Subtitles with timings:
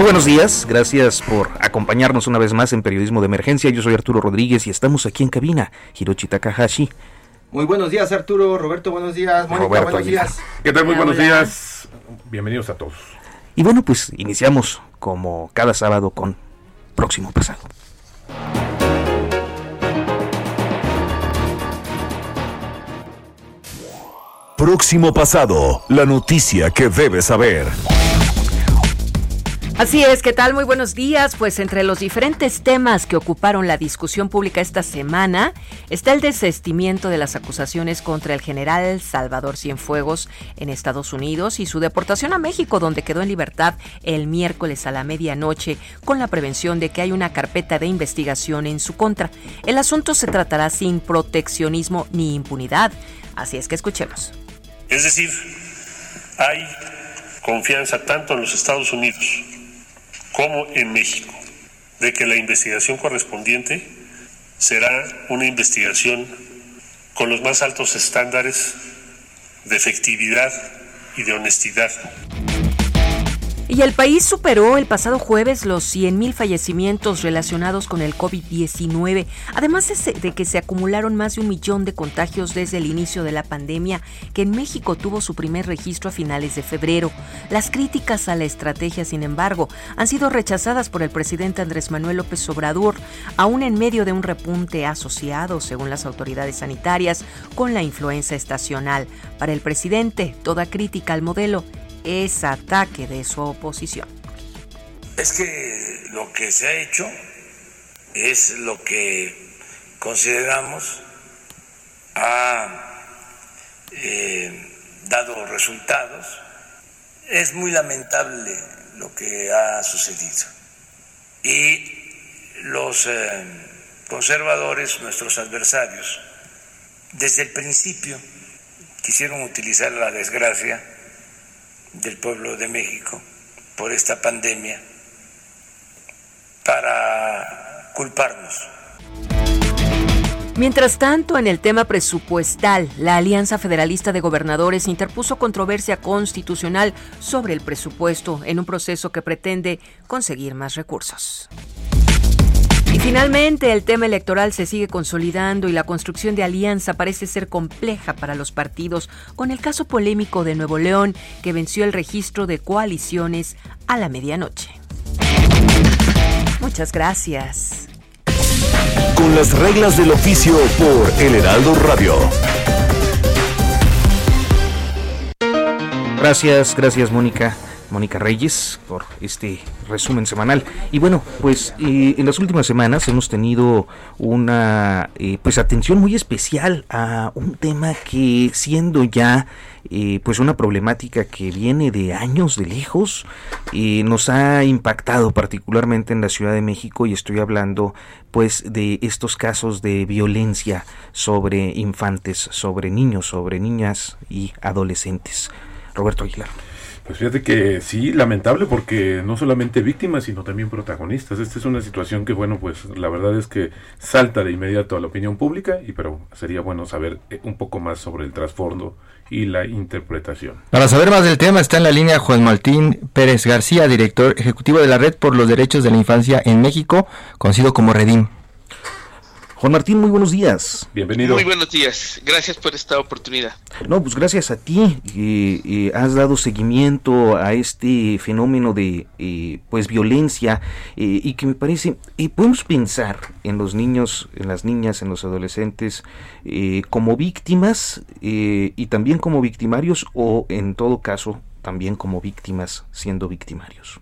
[0.00, 3.68] Muy buenos días, gracias por acompañarnos una vez más en Periodismo de Emergencia.
[3.68, 6.88] Yo soy Arturo Rodríguez y estamos aquí en cabina, Hirochi Takahashi.
[7.52, 10.38] Muy buenos días Arturo, Roberto, buenos días, Mónica, Roberto buenos días.
[10.64, 10.86] ¿Qué tal?
[10.86, 11.42] Muy Hola, buenos hola.
[11.42, 11.88] días.
[12.30, 12.94] Bienvenidos a todos.
[13.54, 16.34] Y bueno, pues iniciamos como cada sábado con
[16.94, 17.60] Próximo Pasado.
[24.56, 27.66] Próximo pasado, la noticia que debes saber.
[29.78, 30.52] Así es, ¿qué tal?
[30.52, 31.36] Muy buenos días.
[31.36, 35.54] Pues entre los diferentes temas que ocuparon la discusión pública esta semana
[35.88, 41.66] está el desestimiento de las acusaciones contra el general Salvador Cienfuegos en Estados Unidos y
[41.66, 46.26] su deportación a México, donde quedó en libertad el miércoles a la medianoche con la
[46.26, 49.30] prevención de que hay una carpeta de investigación en su contra.
[49.66, 52.92] El asunto se tratará sin proteccionismo ni impunidad.
[53.34, 54.32] Así es que escuchemos.
[54.90, 55.30] Es decir,
[56.36, 56.66] hay
[57.42, 59.24] confianza tanto en los Estados Unidos
[60.32, 61.32] como en México
[62.00, 63.86] de que la investigación correspondiente
[64.58, 64.90] será
[65.28, 66.26] una investigación
[67.14, 68.74] con los más altos estándares
[69.64, 70.52] de efectividad
[71.16, 71.90] y de honestidad.
[73.72, 79.92] Y el país superó el pasado jueves los 100.000 fallecimientos relacionados con el COVID-19, además
[80.20, 83.44] de, que se acumularon más de un millón de contagios desde el inicio de la
[83.44, 84.02] pandemia,
[84.34, 87.12] que en México tuvo su primer registro a finales de febrero.
[87.48, 92.16] Las críticas a la estrategia, sin embargo, han sido rechazadas por el presidente Andrés Manuel
[92.16, 92.96] López Obrador,
[93.36, 99.06] aún en medio de un repunte asociado, según las autoridades sanitarias, con la influenza estacional.
[99.38, 101.62] Para el presidente, toda crítica al modelo
[102.04, 104.08] es ataque de su oposición.
[105.16, 107.06] Es que lo que se ha hecho
[108.14, 109.34] es lo que
[109.98, 111.02] consideramos
[112.14, 113.06] ha
[113.92, 114.70] eh,
[115.08, 116.26] dado resultados.
[117.28, 118.52] Es muy lamentable
[118.96, 120.46] lo que ha sucedido.
[121.42, 122.00] Y
[122.62, 123.44] los eh,
[124.08, 126.20] conservadores, nuestros adversarios,
[127.12, 128.20] desde el principio
[129.02, 130.82] quisieron utilizar la desgracia
[131.92, 133.20] del pueblo de México
[133.76, 134.80] por esta pandemia
[136.64, 138.68] para culparnos.
[140.56, 147.54] Mientras tanto, en el tema presupuestal, la Alianza Federalista de Gobernadores interpuso controversia constitucional sobre
[147.54, 151.48] el presupuesto en un proceso que pretende conseguir más recursos.
[152.92, 157.48] Y finalmente, el tema electoral se sigue consolidando y la construcción de alianza parece ser
[157.48, 162.46] compleja para los partidos, con el caso polémico de Nuevo León, que venció el registro
[162.46, 163.56] de coaliciones
[163.86, 164.70] a la medianoche.
[166.60, 167.88] Muchas gracias.
[169.14, 172.14] Con las reglas del oficio por El Heraldo Radio.
[176.18, 177.56] Gracias, gracias Mónica.
[177.90, 180.64] Mónica Reyes por este resumen semanal.
[180.92, 183.86] Y bueno, pues eh, en las últimas semanas hemos tenido
[184.18, 189.46] una eh, pues atención muy especial a un tema que siendo ya
[189.88, 193.24] eh, pues una problemática que viene de años de lejos
[193.72, 197.94] eh, nos ha impactado particularmente en la Ciudad de México y estoy hablando
[198.30, 205.50] pues de estos casos de violencia sobre infantes, sobre niños, sobre niñas y adolescentes.
[205.94, 206.48] Roberto Aguilar.
[207.10, 211.40] Pues fíjate que sí, lamentable porque no solamente víctimas, sino también protagonistas.
[211.40, 215.00] Esta es una situación que, bueno, pues la verdad es que salta de inmediato a
[215.00, 218.96] la opinión pública, y pero sería bueno saber eh, un poco más sobre el trasfondo
[219.28, 220.62] y la interpretación.
[220.70, 224.78] Para saber más del tema está en la línea Juan Martín Pérez García, director ejecutivo
[224.78, 227.08] de la Red por los Derechos de la Infancia en México,
[227.38, 228.28] conocido como Redim.
[229.60, 230.88] Juan Martín, muy buenos días.
[230.94, 231.34] Bienvenido.
[231.34, 232.22] Muy buenos días.
[232.24, 233.54] Gracias por esta oportunidad.
[233.86, 234.96] No, pues gracias a ti.
[235.14, 240.62] Eh, has dado seguimiento a este fenómeno de eh, pues violencia
[240.96, 241.98] eh, y que me parece
[242.34, 246.04] podemos pensar en los niños, en las niñas, en los adolescentes
[246.88, 254.00] como víctimas y también como victimarios o en todo caso también como víctimas siendo victimarios.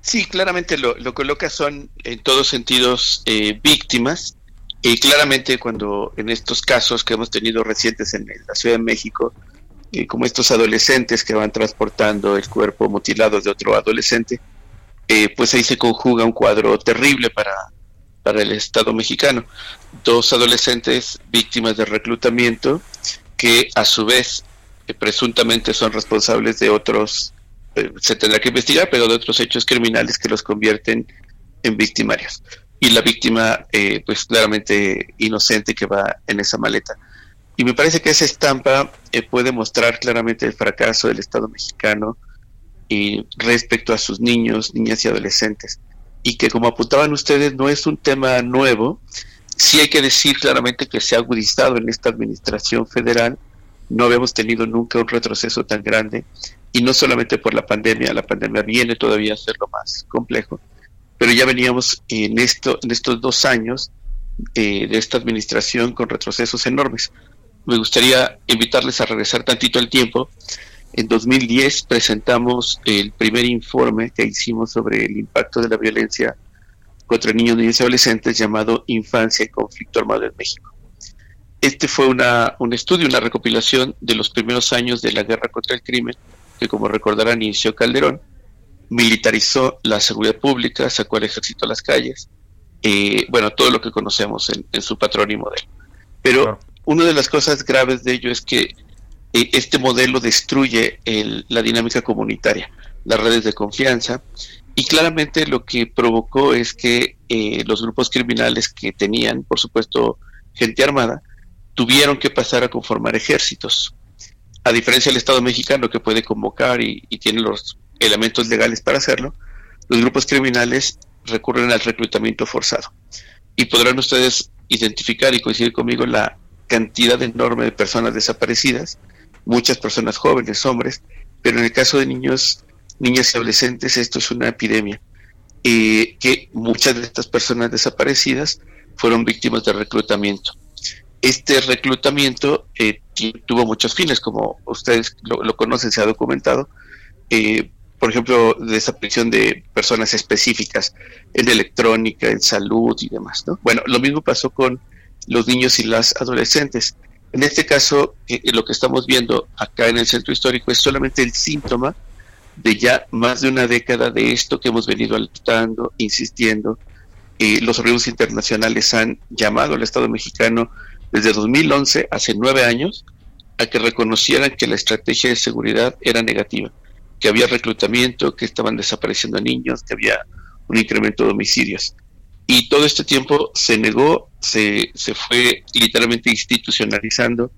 [0.00, 3.22] Sí, claramente lo, lo coloca son en todos sentidos
[3.62, 4.38] víctimas
[4.82, 9.34] y claramente cuando en estos casos que hemos tenido recientes en la Ciudad de México,
[9.92, 14.40] eh, como estos adolescentes que van transportando el cuerpo mutilado de otro adolescente,
[15.06, 17.52] eh, pues ahí se conjuga un cuadro terrible para,
[18.22, 19.44] para el Estado mexicano.
[20.02, 22.80] Dos adolescentes víctimas de reclutamiento
[23.36, 24.44] que a su vez
[24.86, 27.34] eh, presuntamente son responsables de otros,
[28.00, 31.06] se tendrá que investigar, pero de otros hechos criminales que los convierten
[31.62, 32.42] en victimarios
[32.80, 36.96] y la víctima eh, pues claramente inocente que va en esa maleta.
[37.56, 42.16] Y me parece que esa estampa eh, puede mostrar claramente el fracaso del Estado mexicano
[42.88, 45.78] y respecto a sus niños, niñas y adolescentes.
[46.22, 48.98] Y que como apuntaban ustedes, no es un tema nuevo.
[49.56, 53.38] Sí hay que decir claramente que se ha agudizado en esta administración federal.
[53.90, 56.24] No habíamos tenido nunca un retroceso tan grande.
[56.72, 60.60] Y no solamente por la pandemia, la pandemia viene todavía a ser lo más complejo,
[61.20, 63.92] pero ya veníamos en, esto, en estos dos años
[64.54, 67.12] eh, de esta administración con retrocesos enormes.
[67.66, 70.30] Me gustaría invitarles a regresar tantito al tiempo.
[70.94, 76.36] En 2010 presentamos el primer informe que hicimos sobre el impacto de la violencia
[77.04, 80.74] contra niños, niñas y adolescentes llamado Infancia y Conflicto Armado en México.
[81.60, 85.76] Este fue una, un estudio, una recopilación de los primeros años de la guerra contra
[85.76, 86.14] el crimen,
[86.58, 88.22] que como recordarán inició Calderón,
[88.90, 92.28] militarizó la seguridad pública, sacó al ejército a las calles,
[92.82, 95.66] eh, bueno, todo lo que conocemos en, su patrón y modelo.
[96.20, 98.74] Pero una de las cosas graves de ello es que
[99.32, 100.98] eh, este modelo destruye
[101.48, 102.70] la dinámica comunitaria,
[103.04, 104.22] las redes de confianza,
[104.74, 110.18] y claramente lo que provocó es que eh, los grupos criminales que tenían, por supuesto,
[110.52, 111.22] gente armada,
[111.74, 113.94] tuvieron que pasar a conformar ejércitos.
[114.64, 119.34] A diferencia del Estado mexicano que puede convocar y tiene los elementos legales para hacerlo,
[119.88, 122.92] los grupos criminales recurren al reclutamiento forzado.
[123.56, 128.98] Y podrán ustedes identificar y coincidir conmigo la cantidad enorme de personas desaparecidas,
[129.44, 131.02] muchas personas jóvenes, hombres,
[131.42, 132.64] pero en el caso de niños,
[132.98, 135.00] niñas y adolescentes esto es una epidemia.
[135.62, 138.60] y que muchas de estas personas desaparecidas
[138.96, 140.52] fueron víctimas de reclutamiento.
[141.20, 143.02] Este reclutamiento eh,
[143.44, 146.70] tuvo muchos fines, como ustedes lo, conocen, se ha documentado.
[147.28, 147.70] Eh,
[148.00, 150.94] por ejemplo, desaparición de personas específicas
[151.34, 153.44] en electrónica, en salud y demás.
[153.46, 153.58] ¿no?
[153.62, 154.80] Bueno, lo mismo pasó con
[155.26, 156.96] los niños y las adolescentes.
[157.32, 161.22] En este caso, eh, lo que estamos viendo acá en el centro histórico es solamente
[161.22, 161.94] el síntoma
[162.56, 166.78] de ya más de una década de esto que hemos venido alertando, insistiendo.
[167.38, 170.70] Eh, los organismos internacionales han llamado al Estado mexicano
[171.12, 173.04] desde 2011, hace nueve años,
[173.58, 176.72] a que reconocieran que la estrategia de seguridad era negativa
[177.20, 180.20] que había reclutamiento, que estaban desapareciendo niños, que había
[180.68, 181.94] un incremento de homicidios.
[182.46, 187.52] Y todo este tiempo se negó, se, se fue literalmente institucionalizando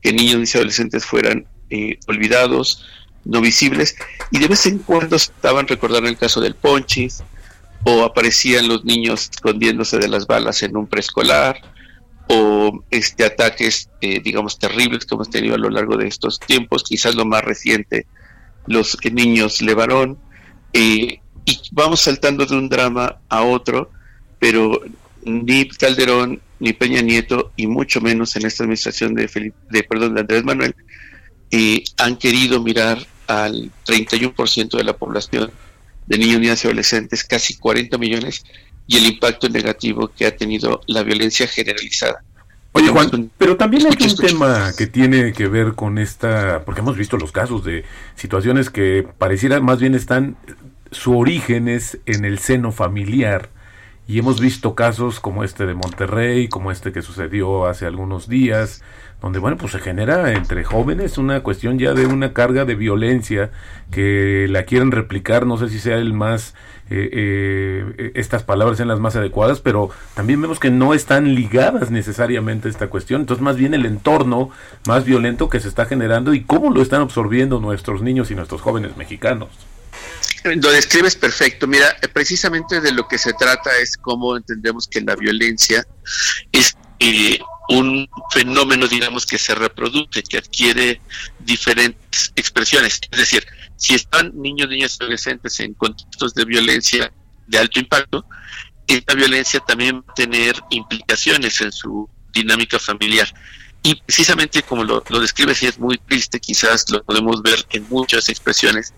[0.00, 2.86] que niños y adolescentes fueran eh, olvidados,
[3.24, 3.96] no visibles,
[4.30, 7.22] y de vez en cuando estaban recordando el caso del Ponchis,
[7.84, 11.60] o aparecían los niños escondiéndose de las balas en un preescolar,
[12.28, 16.84] o este ataques, eh, digamos, terribles que hemos tenido a lo largo de estos tiempos,
[16.84, 18.06] quizás lo más reciente
[18.68, 20.18] los niños Levarón,
[20.72, 23.90] eh, y vamos saltando de un drama a otro,
[24.38, 24.80] pero
[25.24, 30.14] ni Calderón, ni Peña Nieto, y mucho menos en esta administración de, Felipe, de, perdón,
[30.14, 30.74] de Andrés Manuel,
[31.50, 35.50] eh, han querido mirar al 31% de la población
[36.06, 38.44] de niños, niñas y adolescentes, casi 40 millones,
[38.86, 42.24] y el impacto negativo que ha tenido la violencia generalizada.
[42.78, 46.96] Oye Juan, pero también hay un tema que tiene que ver con esta, porque hemos
[46.96, 50.36] visto los casos de situaciones que pareciera más bien están,
[50.92, 53.50] su origen es en el seno familiar.
[54.06, 58.82] Y hemos visto casos como este de Monterrey, como este que sucedió hace algunos días,
[59.20, 63.50] donde bueno, pues se genera entre jóvenes una cuestión ya de una carga de violencia
[63.90, 66.54] que la quieren replicar, no sé si sea el más
[66.90, 71.90] eh, eh, estas palabras sean las más adecuadas, pero también vemos que no están ligadas
[71.90, 73.22] necesariamente a esta cuestión.
[73.22, 74.50] Entonces, más bien el entorno
[74.86, 78.60] más violento que se está generando y cómo lo están absorbiendo nuestros niños y nuestros
[78.60, 79.48] jóvenes mexicanos.
[80.44, 81.66] Lo describes perfecto.
[81.66, 85.86] Mira, precisamente de lo que se trata es cómo entendemos que la violencia
[86.52, 91.00] es eh, un fenómeno, digamos, que se reproduce, que adquiere
[91.40, 93.00] diferentes expresiones.
[93.10, 93.46] Es decir,
[93.78, 97.12] si están niños, niñas, adolescentes en contextos de violencia
[97.46, 98.24] de alto impacto,
[98.86, 103.32] esta violencia también va a tener implicaciones en su dinámica familiar.
[103.84, 107.88] Y precisamente como lo, lo describes y es muy triste, quizás lo podemos ver en
[107.88, 108.92] muchas expresiones,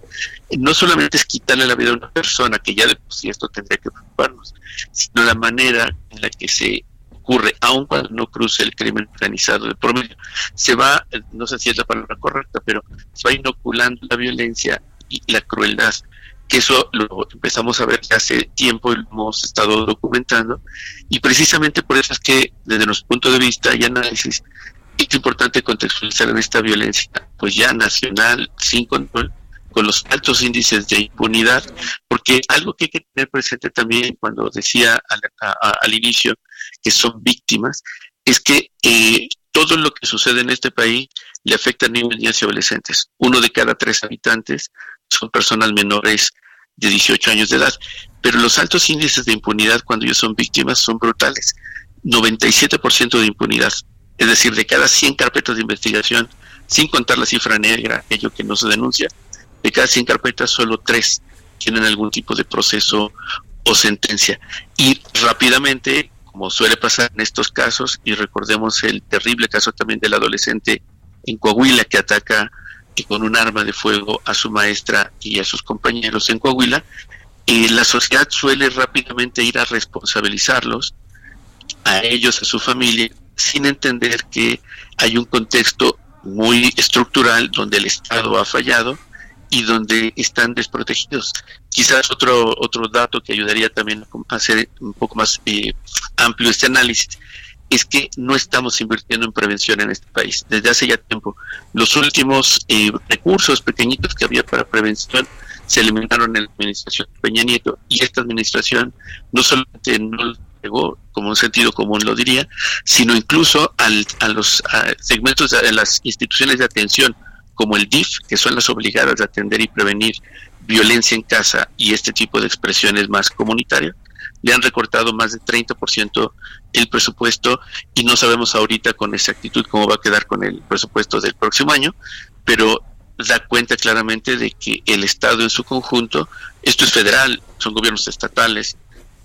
[0.56, 3.48] no solamente es quitarle la vida a una persona, que ya de por sí esto
[3.48, 4.54] tendría que preocuparnos,
[4.92, 6.84] sino la manera en la que se
[7.30, 10.16] ocurre, aun cuando no cruce el crimen organizado de promedio,
[10.54, 12.82] se va, no sé si es la palabra correcta, pero
[13.12, 15.94] se va inoculando la violencia y la crueldad
[16.48, 20.60] que eso lo empezamos a ver hace tiempo lo hemos estado documentando,
[21.08, 24.42] y precisamente por eso es que desde nuestro punto de vista y análisis
[24.98, 27.08] es importante contextualizar en esta violencia,
[27.38, 29.32] pues ya nacional, sin control,
[29.70, 31.62] con los altos índices de impunidad,
[32.08, 35.00] porque algo que hay que tener presente también cuando decía
[35.82, 36.34] al, inicio
[36.82, 37.82] que son víctimas,
[38.24, 41.08] es que eh, todo lo que sucede en este país
[41.44, 43.10] le afecta a niños, niñas y adolescentes.
[43.18, 44.70] Uno de cada tres habitantes
[45.08, 46.30] son personas menores
[46.76, 47.74] de 18 años de edad,
[48.22, 51.54] pero los altos índices de impunidad cuando ellos son víctimas son brutales.
[52.04, 53.72] 97% de impunidad,
[54.16, 56.28] es decir, de cada 100 carpetas de investigación,
[56.66, 59.08] sin contar la cifra negra, aquello que no se denuncia,
[59.62, 61.22] de cada 100 carpetas solo 3
[61.58, 63.12] tienen algún tipo de proceso
[63.64, 64.40] o sentencia.
[64.76, 70.14] Y rápidamente, como suele pasar en estos casos, y recordemos el terrible caso también del
[70.14, 70.82] adolescente
[71.24, 72.50] en Coahuila que ataca
[73.08, 76.84] con un arma de fuego a su maestra y a sus compañeros en Coahuila,
[77.46, 80.94] y la sociedad suele rápidamente ir a responsabilizarlos,
[81.84, 84.60] a ellos, a su familia, sin entender que
[84.98, 88.98] hay un contexto muy estructural donde el Estado ha fallado
[89.48, 91.32] y donde están desprotegidos.
[91.70, 95.72] Quizás otro otro dato que ayudaría también a hacer un poco más eh,
[96.16, 97.18] amplio este análisis
[97.70, 101.36] es que no estamos invirtiendo en prevención en este país desde hace ya tiempo.
[101.72, 105.26] Los últimos eh, recursos pequeñitos que había para prevención
[105.66, 108.92] se eliminaron en la administración de Peña Nieto y esta administración
[109.30, 112.48] no solamente no llegó como un sentido común lo diría,
[112.84, 114.62] sino incluso al, a los
[115.00, 117.14] segmentos de las instituciones de atención
[117.54, 120.14] como el DIF, que son las obligadas a atender y prevenir
[120.70, 123.96] violencia en casa y este tipo de expresiones más comunitarias,
[124.42, 126.32] le han recortado más de 30%
[126.72, 127.60] el presupuesto
[127.92, 131.72] y no sabemos ahorita con exactitud cómo va a quedar con el presupuesto del próximo
[131.72, 131.94] año,
[132.44, 132.82] pero
[133.18, 136.28] da cuenta claramente de que el Estado en su conjunto,
[136.62, 138.76] esto es federal, son gobiernos estatales,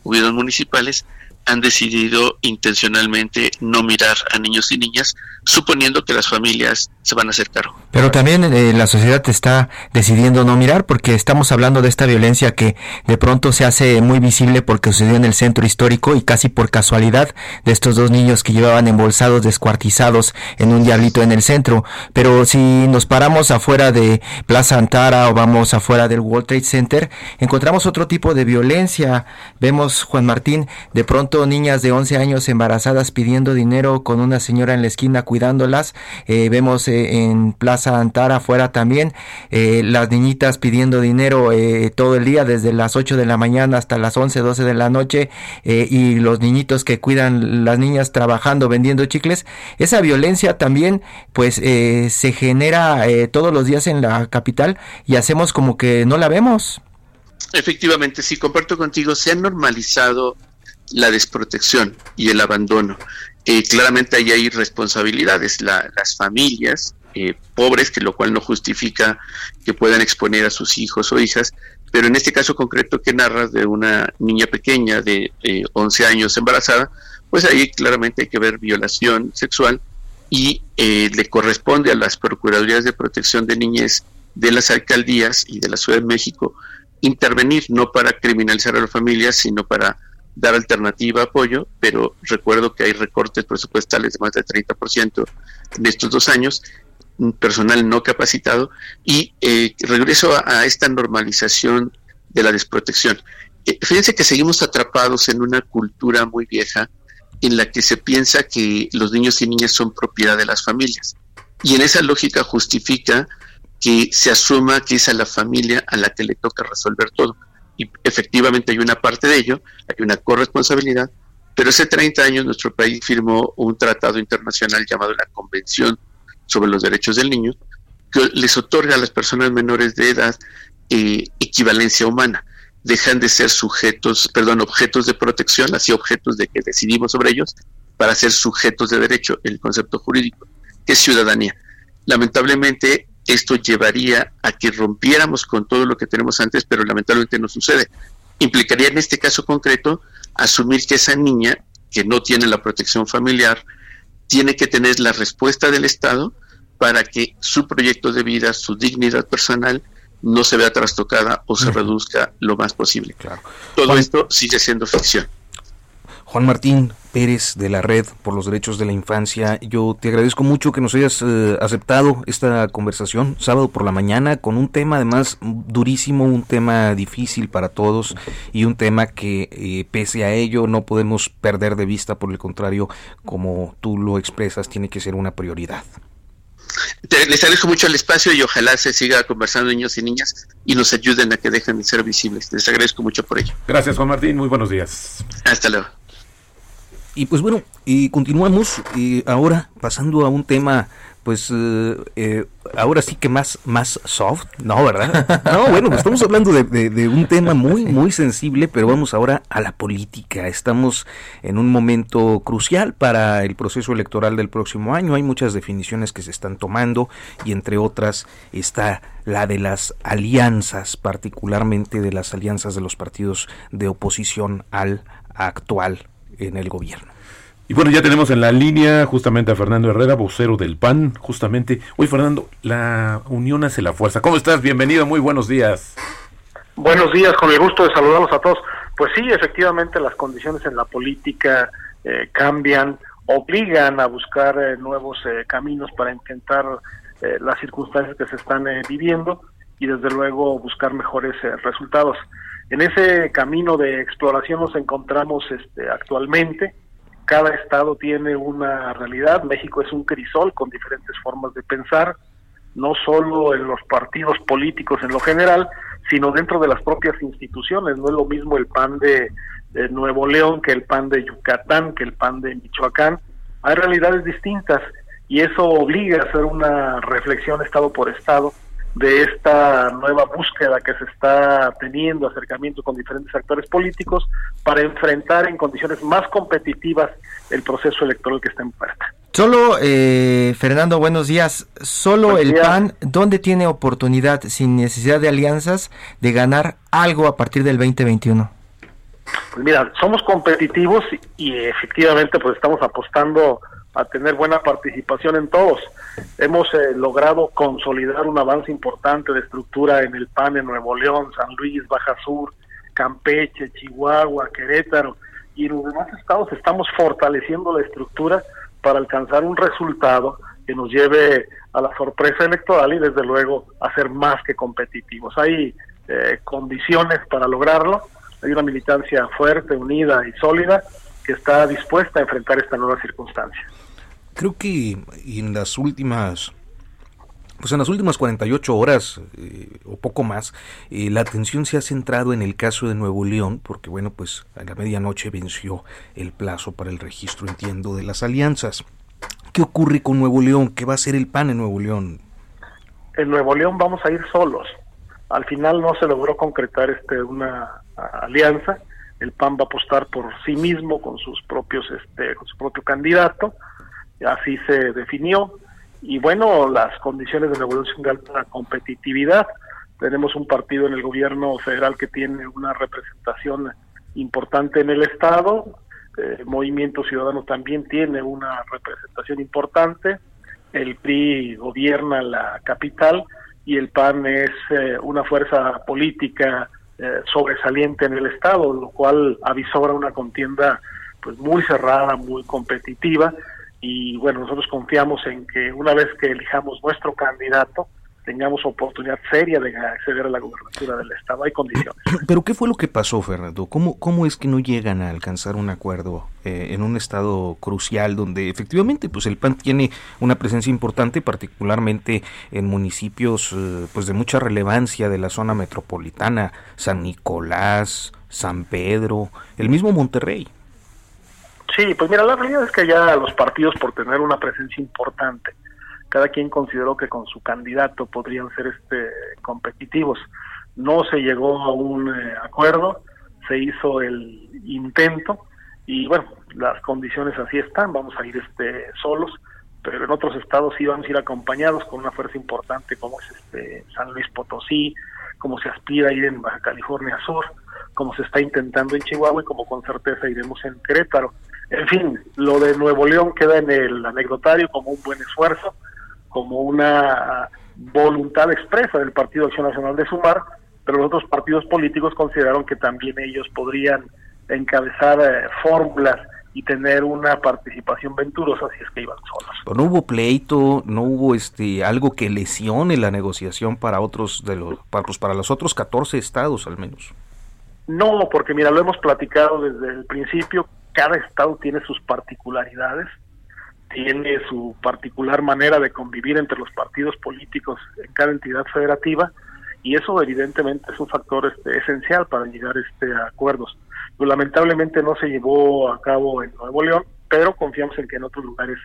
[0.03, 1.05] gobiernos municipales,
[1.45, 7.27] han decidido intencionalmente no mirar a niños y niñas, suponiendo que las familias se van
[7.27, 7.75] a hacer cargo.
[7.91, 12.55] Pero también eh, la sociedad está decidiendo no mirar porque estamos hablando de esta violencia
[12.55, 12.75] que
[13.05, 16.71] de pronto se hace muy visible porque sucedió en el centro histórico y casi por
[16.71, 21.85] casualidad de estos dos niños que llevaban embolsados descuartizados en un diablito en el centro.
[22.13, 27.09] Pero si nos paramos afuera de Plaza Antara o vamos afuera del World Trade Center,
[27.39, 29.25] encontramos otro tipo de violencia.
[29.59, 34.73] Vemos, Juan Martín, de pronto niñas de 11 años embarazadas pidiendo dinero con una señora
[34.73, 35.93] en la esquina cuidándolas.
[36.27, 39.13] Eh, vemos eh, en Plaza Antara afuera también
[39.51, 41.49] eh, las niñitas pidiendo dinero
[41.95, 44.89] todo el día desde las 8 de la mañana hasta las 11, 12 de la
[44.89, 45.29] noche
[45.63, 49.45] y los niñitos que cuidan las niñas trabajando vendiendo chicles.
[49.77, 51.01] Esa violencia también
[51.33, 56.29] pues se genera todos los días en la capital y hacemos como que no la
[56.29, 56.81] vemos.
[57.53, 60.37] Efectivamente, sí, comparto contigo, se ha normalizado
[60.95, 62.97] la desprotección y el abandono.
[63.45, 65.61] Eh, claramente ahí hay responsabilidades.
[65.61, 69.19] las familias eh, pobres, que lo cual no justifica
[69.63, 71.53] que puedan exponer a sus hijos o hijas,
[71.91, 75.31] pero en este caso concreto que narras de una niña pequeña de
[75.73, 76.91] 11 años embarazada,
[77.29, 79.79] pues ahí claramente hay que ver violación sexual
[80.29, 85.59] y eh, le corresponde a las Procuradurías de Protección de Niñez de las alcaldías y
[85.59, 86.53] de la Ciudad de México
[87.01, 89.97] intervenir, no para criminalizar a las familias, sino para
[90.35, 95.25] dar alternativa, apoyo, pero recuerdo que hay recortes presupuestales de más del 30%
[95.77, 96.61] en estos dos años,
[97.39, 98.69] personal no capacitado,
[99.03, 101.97] y eh, regreso a, esta normalización
[102.29, 103.21] de la desprotección.
[103.65, 106.89] Eh, fíjense que seguimos atrapados en una cultura muy vieja
[107.41, 111.15] en la que se piensa que los niños y niñas son propiedad de las familias.
[111.63, 113.27] Y en esa lógica justifica
[113.79, 117.35] que se asuma que es a la familia a la que le toca resolver todo
[117.77, 121.09] y efectivamente hay una parte de ello, hay una corresponsabilidad,
[121.55, 125.97] pero hace 30 años nuestro país firmó un tratado internacional llamado la Convención
[126.45, 127.53] sobre los Derechos del Niño,
[128.11, 130.35] que les otorga a las personas menores de edad
[130.89, 132.45] eh, equivalencia humana.
[132.83, 137.55] Dejan de ser sujetos, perdón, objetos de protección, así objetos de que decidimos sobre ellos,
[137.97, 140.47] para ser sujetos de derecho, el concepto jurídico,
[140.85, 141.55] que es ciudadanía.
[142.05, 147.47] Lamentablemente, esto llevaría a que rompiéramos con todo lo que tenemos antes, pero lamentablemente no
[147.47, 147.89] sucede.
[148.39, 150.01] Implicaría en este caso concreto
[150.35, 151.57] asumir que esa niña,
[151.89, 153.65] que no tiene la protección familiar,
[154.27, 156.33] tiene que tener la respuesta del Estado
[156.77, 159.81] para que su proyecto de vida, su dignidad personal,
[160.21, 163.13] no se vea trastocada o se reduzca lo más posible.
[163.17, 163.41] Claro.
[163.75, 165.27] Todo esto sigue siendo ficción.
[166.35, 170.43] Juan Martín Pérez de la Red por los Derechos de la Infancia, yo te agradezco
[170.43, 174.97] mucho que nos hayas eh, aceptado esta conversación sábado por la mañana con un tema
[174.97, 178.17] además durísimo, un tema difícil para todos
[178.51, 182.37] y un tema que eh, pese a ello no podemos perder de vista, por el
[182.37, 182.89] contrario,
[183.23, 185.85] como tú lo expresas, tiene que ser una prioridad.
[187.29, 190.91] les agradezco mucho el espacio y ojalá se siga conversando niños y niñas y nos
[190.91, 192.51] ayuden a que dejen de ser visibles.
[192.51, 193.53] Les agradezco mucho por ello.
[193.65, 195.23] Gracias Juan Martín, muy buenos días.
[195.45, 195.87] Hasta luego.
[197.15, 200.89] Y pues bueno, y continuamos y ahora pasando a un tema
[201.23, 202.45] pues eh, eh,
[202.77, 204.83] ahora sí que más más soft, ¿no?
[204.83, 205.41] ¿Verdad?
[205.51, 209.41] No, bueno, pues estamos hablando de, de, un tema muy muy sensible, pero vamos ahora
[209.49, 210.47] a la política.
[210.47, 211.07] Estamos
[211.41, 215.15] en un momento crucial para el proceso electoral del próximo año.
[215.15, 217.09] Hay muchas definiciones que se están tomando
[217.43, 223.47] y entre otras está la de las alianzas, particularmente de las alianzas de los partidos
[223.71, 227.11] de oposición al actual en el gobierno.
[227.67, 231.81] Y bueno, ya tenemos en la línea justamente a Fernando Herrera, vocero del PAN, justamente.
[231.97, 234.21] Hoy, Fernando, la unión hace la fuerza.
[234.21, 234.61] ¿Cómo estás?
[234.61, 235.95] Bienvenido, muy buenos días.
[236.75, 238.59] Buenos días, con el gusto de saludarlos a todos.
[238.95, 241.71] Pues sí, efectivamente las condiciones en la política
[242.03, 246.65] eh, cambian, obligan a buscar eh, nuevos eh, caminos para intentar
[247.39, 249.41] las circunstancias que se están viviendo
[249.79, 252.17] y desde luego buscar mejores resultados.
[252.69, 256.73] En ese camino de exploración nos encontramos este, actualmente.
[257.25, 259.43] Cada estado tiene una realidad.
[259.43, 262.15] México es un crisol con diferentes formas de pensar,
[262.73, 265.69] no solo en los partidos políticos en lo general,
[266.09, 267.97] sino dentro de las propias instituciones.
[267.97, 269.29] No es lo mismo el PAN de,
[269.71, 273.19] de Nuevo León que el PAN de Yucatán, que el PAN de Michoacán.
[273.61, 274.81] Hay realidades distintas
[275.27, 278.53] y eso obliga a hacer una reflexión estado por estado
[278.95, 284.27] de esta nueva búsqueda que se está teniendo, acercamiento con diferentes actores políticos,
[284.63, 287.11] para enfrentar en condiciones más competitivas
[287.49, 289.13] el proceso electoral que está en puerta.
[289.33, 291.67] Solo, eh, Fernando, buenos días.
[291.81, 297.65] Solo el PAN, ¿dónde tiene oportunidad, sin necesidad de alianzas, de ganar algo a partir
[297.65, 298.49] del 2021?
[299.53, 301.03] Pues mira, somos competitivos
[301.37, 303.59] y, y efectivamente pues estamos apostando
[303.95, 305.79] a tener buena participación en todos.
[306.37, 311.31] Hemos eh, logrado consolidar un avance importante de estructura en el PAN en Nuevo León,
[311.35, 312.53] San Luis, Baja Sur,
[312.93, 315.17] Campeche, Chihuahua, Querétaro
[315.55, 318.43] y en los demás estados estamos fortaleciendo la estructura
[318.81, 323.93] para alcanzar un resultado que nos lleve a la sorpresa electoral y desde luego a
[323.93, 325.37] ser más que competitivos.
[325.37, 325.73] Hay
[326.07, 328.01] eh, condiciones para lograrlo,
[328.43, 330.83] hay una militancia fuerte, unida y sólida
[331.25, 333.65] que está dispuesta a enfrentar esta nueva circunstancia.
[334.35, 336.53] Creo que en las últimas
[337.59, 340.53] pues en las últimas 48 horas eh, o poco más,
[340.91, 344.45] eh, la atención se ha centrado en el caso de Nuevo León, porque bueno, pues
[344.57, 348.83] a la medianoche venció el plazo para el registro, entiendo, de las alianzas.
[349.53, 350.75] ¿Qué ocurre con Nuevo León?
[350.75, 352.19] ¿Qué va a hacer el PAN en Nuevo León?
[353.15, 354.67] En Nuevo León vamos a ir solos.
[355.29, 357.81] Al final no se logró concretar este una
[358.21, 358.79] alianza.
[359.21, 362.83] El PAN va a apostar por sí mismo con sus propios, este, con su propio
[362.83, 363.53] candidato
[364.25, 365.53] así se definió.
[366.01, 369.47] Y bueno, las condiciones de evolución de alta competitividad.
[369.99, 373.71] Tenemos un partido en el gobierno federal que tiene una representación
[374.15, 375.65] importante en el Estado.
[376.17, 380.17] El eh, Movimiento Ciudadano también tiene una representación importante.
[380.73, 383.23] El PRI gobierna la capital
[383.65, 389.37] y el PAN es eh, una fuerza política eh, sobresaliente en el Estado, lo cual
[389.43, 390.79] avisora una contienda
[391.21, 393.33] pues muy cerrada, muy competitiva
[393.81, 397.87] y bueno, nosotros confiamos en que una vez que elijamos nuestro candidato,
[398.25, 401.43] tengamos oportunidad seria de acceder a la gobernatura del Estado.
[401.43, 401.95] Hay condiciones.
[402.27, 403.67] Pero ¿qué fue lo que pasó, Fernando?
[403.67, 408.15] ¿Cómo, cómo es que no llegan a alcanzar un acuerdo eh, en un estado crucial
[408.15, 414.13] donde efectivamente pues el PAN tiene una presencia importante, particularmente en municipios eh, pues de
[414.13, 420.47] mucha relevancia de la zona metropolitana, San Nicolás, San Pedro, el mismo Monterrey?
[421.75, 425.53] Sí, pues mira, la realidad es que ya los partidos por tener una presencia importante,
[426.07, 429.09] cada quien consideró que con su candidato podrían ser este
[429.41, 430.17] competitivos.
[430.77, 433.01] no se llegó a un eh, acuerdo,
[433.47, 435.39] se hizo el intento
[435.85, 439.31] y bueno, las condiciones así están, vamos a ir este solos,
[439.83, 443.31] pero en otros estados sí vamos a ir acompañados con una fuerza importante como es
[443.31, 444.95] este San Luis Potosí,
[445.37, 447.45] como se aspira a ir en Baja California Sur,
[447.93, 451.33] como se está intentando en Chihuahua y como con certeza iremos en Querétaro.
[451.69, 455.73] En fin, lo de Nuevo León queda en el anecdotario como un buen esfuerzo,
[456.29, 460.41] como una voluntad expresa del Partido Acción Nacional de sumar,
[460.85, 464.05] pero los otros partidos políticos consideraron que también ellos podrían
[464.47, 466.17] encabezar eh, fórmulas
[466.53, 469.77] y tener una participación venturosa si es que iban solos.
[469.77, 474.79] no hubo pleito, no hubo este algo que lesione la negociación para otros de los
[474.89, 477.13] para, pues, para los otros 14 estados al menos.
[477.87, 480.65] No, porque mira, lo hemos platicado desde el principio,
[480.95, 483.07] cada estado tiene sus particularidades,
[483.93, 489.31] tiene su particular manera de convivir entre los partidos políticos en cada entidad federativa
[489.83, 493.77] y eso evidentemente es un factor este, esencial para llegar este, a acuerdos.
[494.17, 498.45] Lamentablemente no se llevó a cabo en Nuevo León, pero confiamos en que en otros
[498.45, 498.79] lugares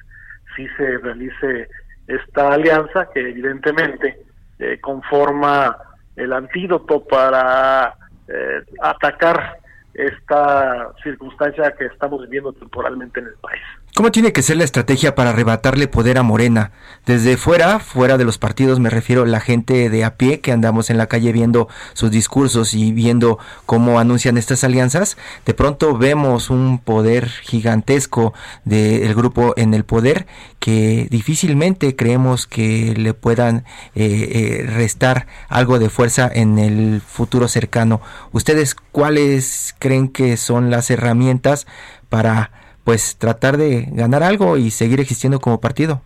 [0.57, 1.68] sí se realice
[2.07, 4.18] esta alianza que evidentemente
[4.59, 5.77] eh, conforma
[6.16, 7.94] el antídoto para
[8.29, 9.60] eh, atacar
[10.06, 13.62] esta circunstancia que estamos viviendo temporalmente en el país.
[13.94, 16.70] ¿Cómo tiene que ser la estrategia para arrebatarle poder a Morena?
[17.07, 20.53] Desde fuera, fuera de los partidos, me refiero a la gente de a pie que
[20.53, 25.16] andamos en la calle viendo sus discursos y viendo cómo anuncian estas alianzas.
[25.44, 28.33] De pronto vemos un poder gigantesco
[28.64, 30.26] del grupo en el poder
[30.61, 33.64] que difícilmente creemos que le puedan
[33.96, 38.00] eh, eh, restar algo de fuerza en el futuro cercano.
[38.31, 41.66] ¿Ustedes cuáles creen que son las herramientas
[42.09, 42.60] para
[42.90, 46.03] pues tratar de ganar algo y seguir existiendo como partido?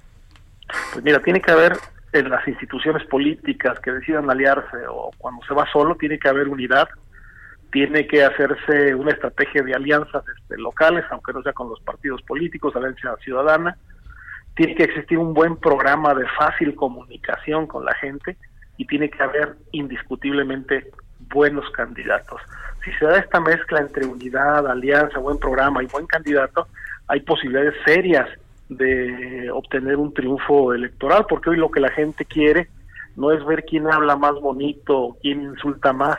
[0.92, 1.78] Pues mira, tiene que haber
[2.12, 6.46] en las instituciones políticas que decidan aliarse o cuando se va solo, tiene que haber
[6.46, 6.86] unidad,
[7.72, 12.20] tiene que hacerse una estrategia de alianzas este, locales, aunque no sea con los partidos
[12.20, 13.78] políticos, alianza ciudadana,
[14.54, 18.36] tiene que existir un buen programa de fácil comunicación con la gente
[18.76, 20.90] y tiene que haber indiscutiblemente
[21.28, 22.40] buenos candidatos
[22.84, 26.68] si se da esta mezcla entre unidad, alianza, buen programa y buen candidato,
[27.08, 28.28] hay posibilidades serias
[28.68, 32.68] de obtener un triunfo electoral, porque hoy lo que la gente quiere
[33.16, 36.16] no es ver quién habla más bonito, quién insulta más,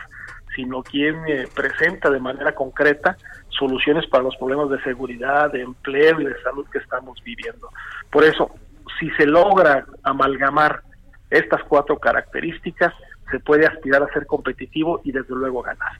[0.55, 3.17] sino quién eh, presenta de manera concreta
[3.49, 7.69] soluciones para los problemas de seguridad, de empleo y de salud que estamos viviendo.
[8.09, 8.51] Por eso,
[8.99, 10.81] si se logra amalgamar
[11.29, 12.93] estas cuatro características,
[13.31, 15.93] se puede aspirar a ser competitivo y desde luego ganar.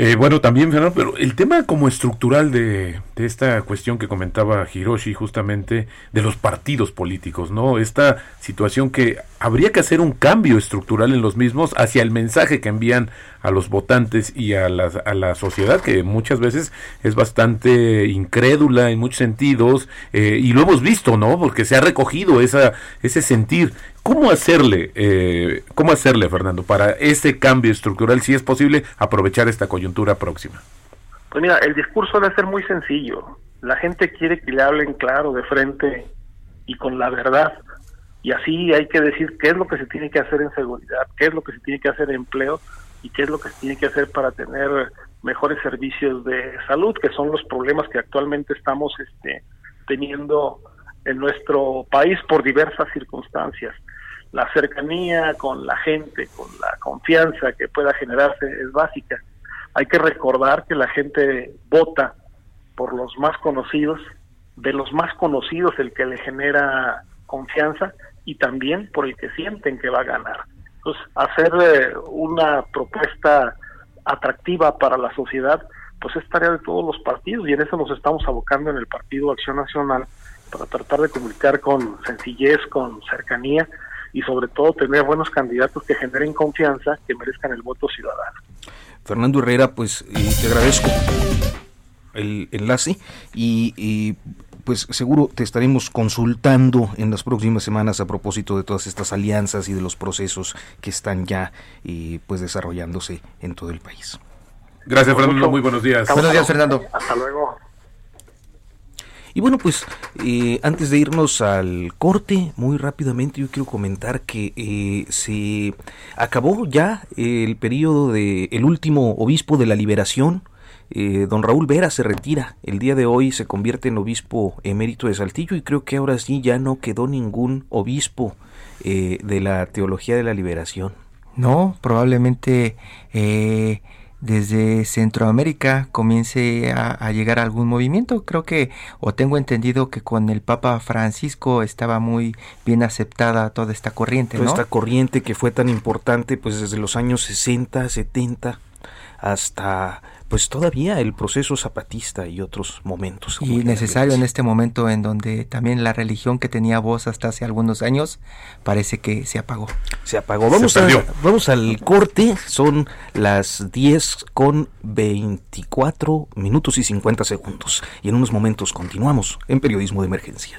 [0.00, 5.12] Eh, bueno, también, Fernando, pero el tema como estructural de, esta cuestión que comentaba Hiroshi,
[5.12, 7.78] justamente, de los partidos políticos, ¿no?
[7.78, 12.60] Esta situación que habría que hacer un cambio estructural en los mismos hacia el mensaje
[12.60, 13.10] que envían
[13.42, 16.70] a los votantes y a la, a la sociedad, que muchas veces
[17.02, 21.40] es bastante incrédula en muchos sentidos, eh, y lo hemos visto, ¿no?
[21.40, 23.72] Porque se ha recogido esa, ese sentir.
[24.02, 29.68] ¿Cómo hacerle, eh, cómo hacerle, Fernando, para ese cambio estructural, si es posible, aprovechar esta
[29.68, 30.62] coyuntura próxima?
[31.30, 33.38] Pues mira, el discurso debe ser muy sencillo.
[33.60, 36.06] La gente quiere que le hablen claro, de frente
[36.66, 37.52] y con la verdad.
[38.22, 41.06] Y así hay que decir qué es lo que se tiene que hacer en seguridad,
[41.16, 42.60] qué es lo que se tiene que hacer en empleo
[43.02, 44.90] y qué es lo que se tiene que hacer para tener
[45.22, 49.42] mejores servicios de salud, que son los problemas que actualmente estamos este,
[49.86, 50.60] teniendo
[51.04, 53.74] en nuestro país por diversas circunstancias
[54.32, 59.16] la cercanía con la gente, con la confianza que pueda generarse es básica.
[59.74, 62.14] Hay que recordar que la gente vota
[62.76, 64.00] por los más conocidos,
[64.56, 67.92] de los más conocidos el que le genera confianza
[68.24, 70.40] y también por el que sienten que va a ganar.
[70.76, 73.54] Entonces, hacer eh, una propuesta
[74.04, 75.62] atractiva para la sociedad,
[76.00, 78.86] pues es tarea de todos los partidos y en eso nos estamos abocando en el
[78.86, 80.06] Partido Acción Nacional
[80.50, 83.68] para tratar de comunicar con sencillez, con cercanía
[84.12, 88.40] y sobre todo tener buenos candidatos que generen confianza, que merezcan el voto ciudadano.
[89.04, 90.04] Fernando Herrera, pues
[90.40, 90.88] te agradezco
[92.14, 92.98] el enlace
[93.34, 94.16] y,
[94.64, 99.66] pues seguro te estaremos consultando en las próximas semanas a propósito de todas estas alianzas
[99.70, 101.52] y de los procesos que están ya
[101.84, 104.20] eh, pues desarrollándose en todo el país.
[104.84, 106.06] Gracias Fernando, muy buenos días.
[106.12, 106.82] Buenos días Fernando.
[106.92, 107.56] Hasta luego.
[109.38, 109.86] Y bueno, pues
[110.24, 115.74] eh, antes de irnos al corte, muy rápidamente yo quiero comentar que eh, se
[116.16, 120.42] acabó ya el periodo de el último obispo de la liberación.
[120.90, 122.56] Eh, don Raúl Vera se retira.
[122.64, 126.18] El día de hoy se convierte en obispo emérito de Saltillo y creo que ahora
[126.18, 128.34] sí ya no quedó ningún obispo
[128.82, 130.94] de la teología de la liberación.
[131.38, 132.74] No, probablemente
[133.12, 133.80] eh,
[134.20, 138.24] desde Centroamérica comience a, llegar algún movimiento.
[138.24, 142.34] Creo que, o tengo entendido que con el Papa Francisco estaba muy
[142.66, 144.38] bien aceptada toda esta corriente.
[144.38, 148.58] Toda esta corriente que fue tan importante pues desde los años 60, 70
[149.18, 153.38] hasta pues todavía el proceso zapatista y otros momentos.
[153.40, 157.44] Y necesario en este momento en donde también la religión que tenía voz hasta hace
[157.44, 158.20] algunos años
[158.62, 159.66] parece que se apagó.
[160.04, 160.50] Se apagó.
[160.50, 160.78] Vamos,
[161.22, 167.82] vamos al corte, son las 10 con 24 minutos y 50 segundos.
[168.02, 170.58] Y en unos momentos continuamos en Periodismo de Emergencia.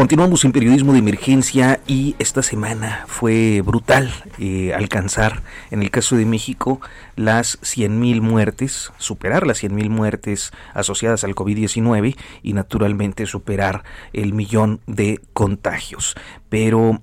[0.00, 6.16] Continuamos en periodismo de emergencia y esta semana fue brutal eh, alcanzar, en el caso
[6.16, 6.80] de México,
[7.16, 13.84] las 100.000 muertes, superar las 100.000 muertes asociadas al COVID-19 y naturalmente superar
[14.14, 16.14] el millón de contagios.
[16.48, 17.02] Pero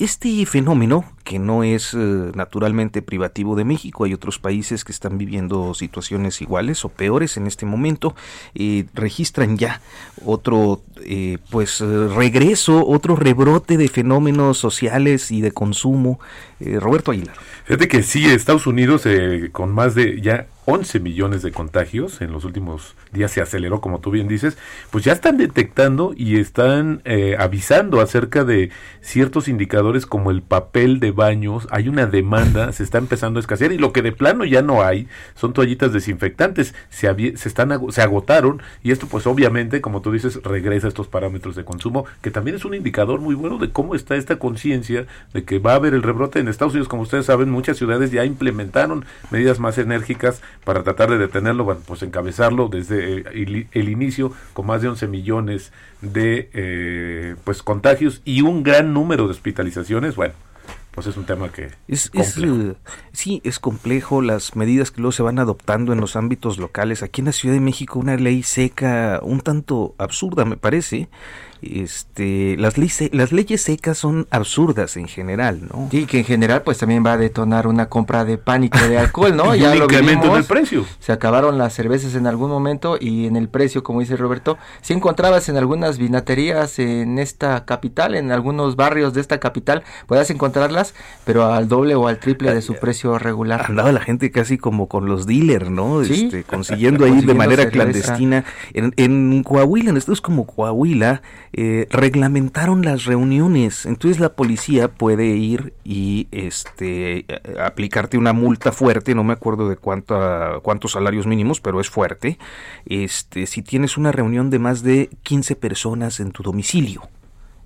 [0.00, 1.96] este fenómeno, que no es eh,
[2.34, 7.46] naturalmente privativo de México, hay otros países que están viviendo situaciones iguales o peores en
[7.46, 8.14] este momento,
[8.54, 9.80] eh, registran ya
[10.24, 16.18] otro eh, pues regreso, otro rebrote de fenómenos sociales y de consumo.
[16.58, 17.36] Roberto Aguilar.
[17.64, 19.06] Fíjate que sí, Estados Unidos
[19.52, 24.00] con más de ya 11 millones de contagios en los últimos días se aceleró como
[24.00, 24.58] tú bien dices
[24.90, 31.00] pues ya están detectando y están eh, avisando acerca de ciertos indicadores como el papel
[31.00, 31.68] de baños.
[31.70, 34.82] Hay una demanda se está empezando a escasear y lo que de plano ya no
[34.82, 36.74] hay son toallitas desinfectantes.
[36.90, 41.06] Se, se están se agotaron y esto pues obviamente como tú dices regresa a estos
[41.06, 45.06] parámetros de consumo que también es un indicador muy bueno de cómo está esta conciencia
[45.32, 46.88] de que va a haber el rebrote en Estados Unidos.
[46.88, 51.80] Como ustedes saben muchas ciudades ya implementaron medidas más enérgicas para tratar de detenerlo, bueno,
[51.86, 58.20] pues encabezarlo desde eh, el, inicio con más de 11 millones de eh, pues contagios
[58.24, 60.34] y un gran número de hospitalizaciones, bueno,
[60.90, 62.10] pues es un tema que es,
[63.12, 67.04] sí es complejo las medidas que luego se van adoptando en los ámbitos locales.
[67.04, 71.08] Aquí en la Ciudad de México una ley seca un tanto absurda me parece
[71.62, 75.88] este, las, leyes, las leyes secas son absurdas en general, ¿no?
[75.90, 79.36] Sí, que en general pues también va a detonar una compra de pánico de alcohol,
[79.36, 79.54] ¿no?
[79.56, 80.84] ya lo incremento en el precio.
[81.00, 84.92] Se acabaron las cervezas en algún momento y en el precio, como dice Roberto, si
[84.92, 90.94] encontrabas en algunas vinaterías en esta capital, en algunos barrios de esta capital, puedas encontrarlas,
[91.24, 93.66] pero al doble o al triple de su precio regular.
[93.68, 96.02] Andaba la gente casi como con los dealers, ¿no?
[96.02, 98.44] Este, consiguiendo ahí de manera clandestina.
[98.72, 103.86] En, en Coahuila, en es como Coahuila, eh, reglamentaron las reuniones.
[103.86, 107.26] Entonces la policía puede ir y este
[107.60, 112.38] aplicarte una multa fuerte, no me acuerdo de cuánto, cuántos salarios mínimos, pero es fuerte.
[112.84, 117.02] Este, si tienes una reunión de más de 15 personas en tu domicilio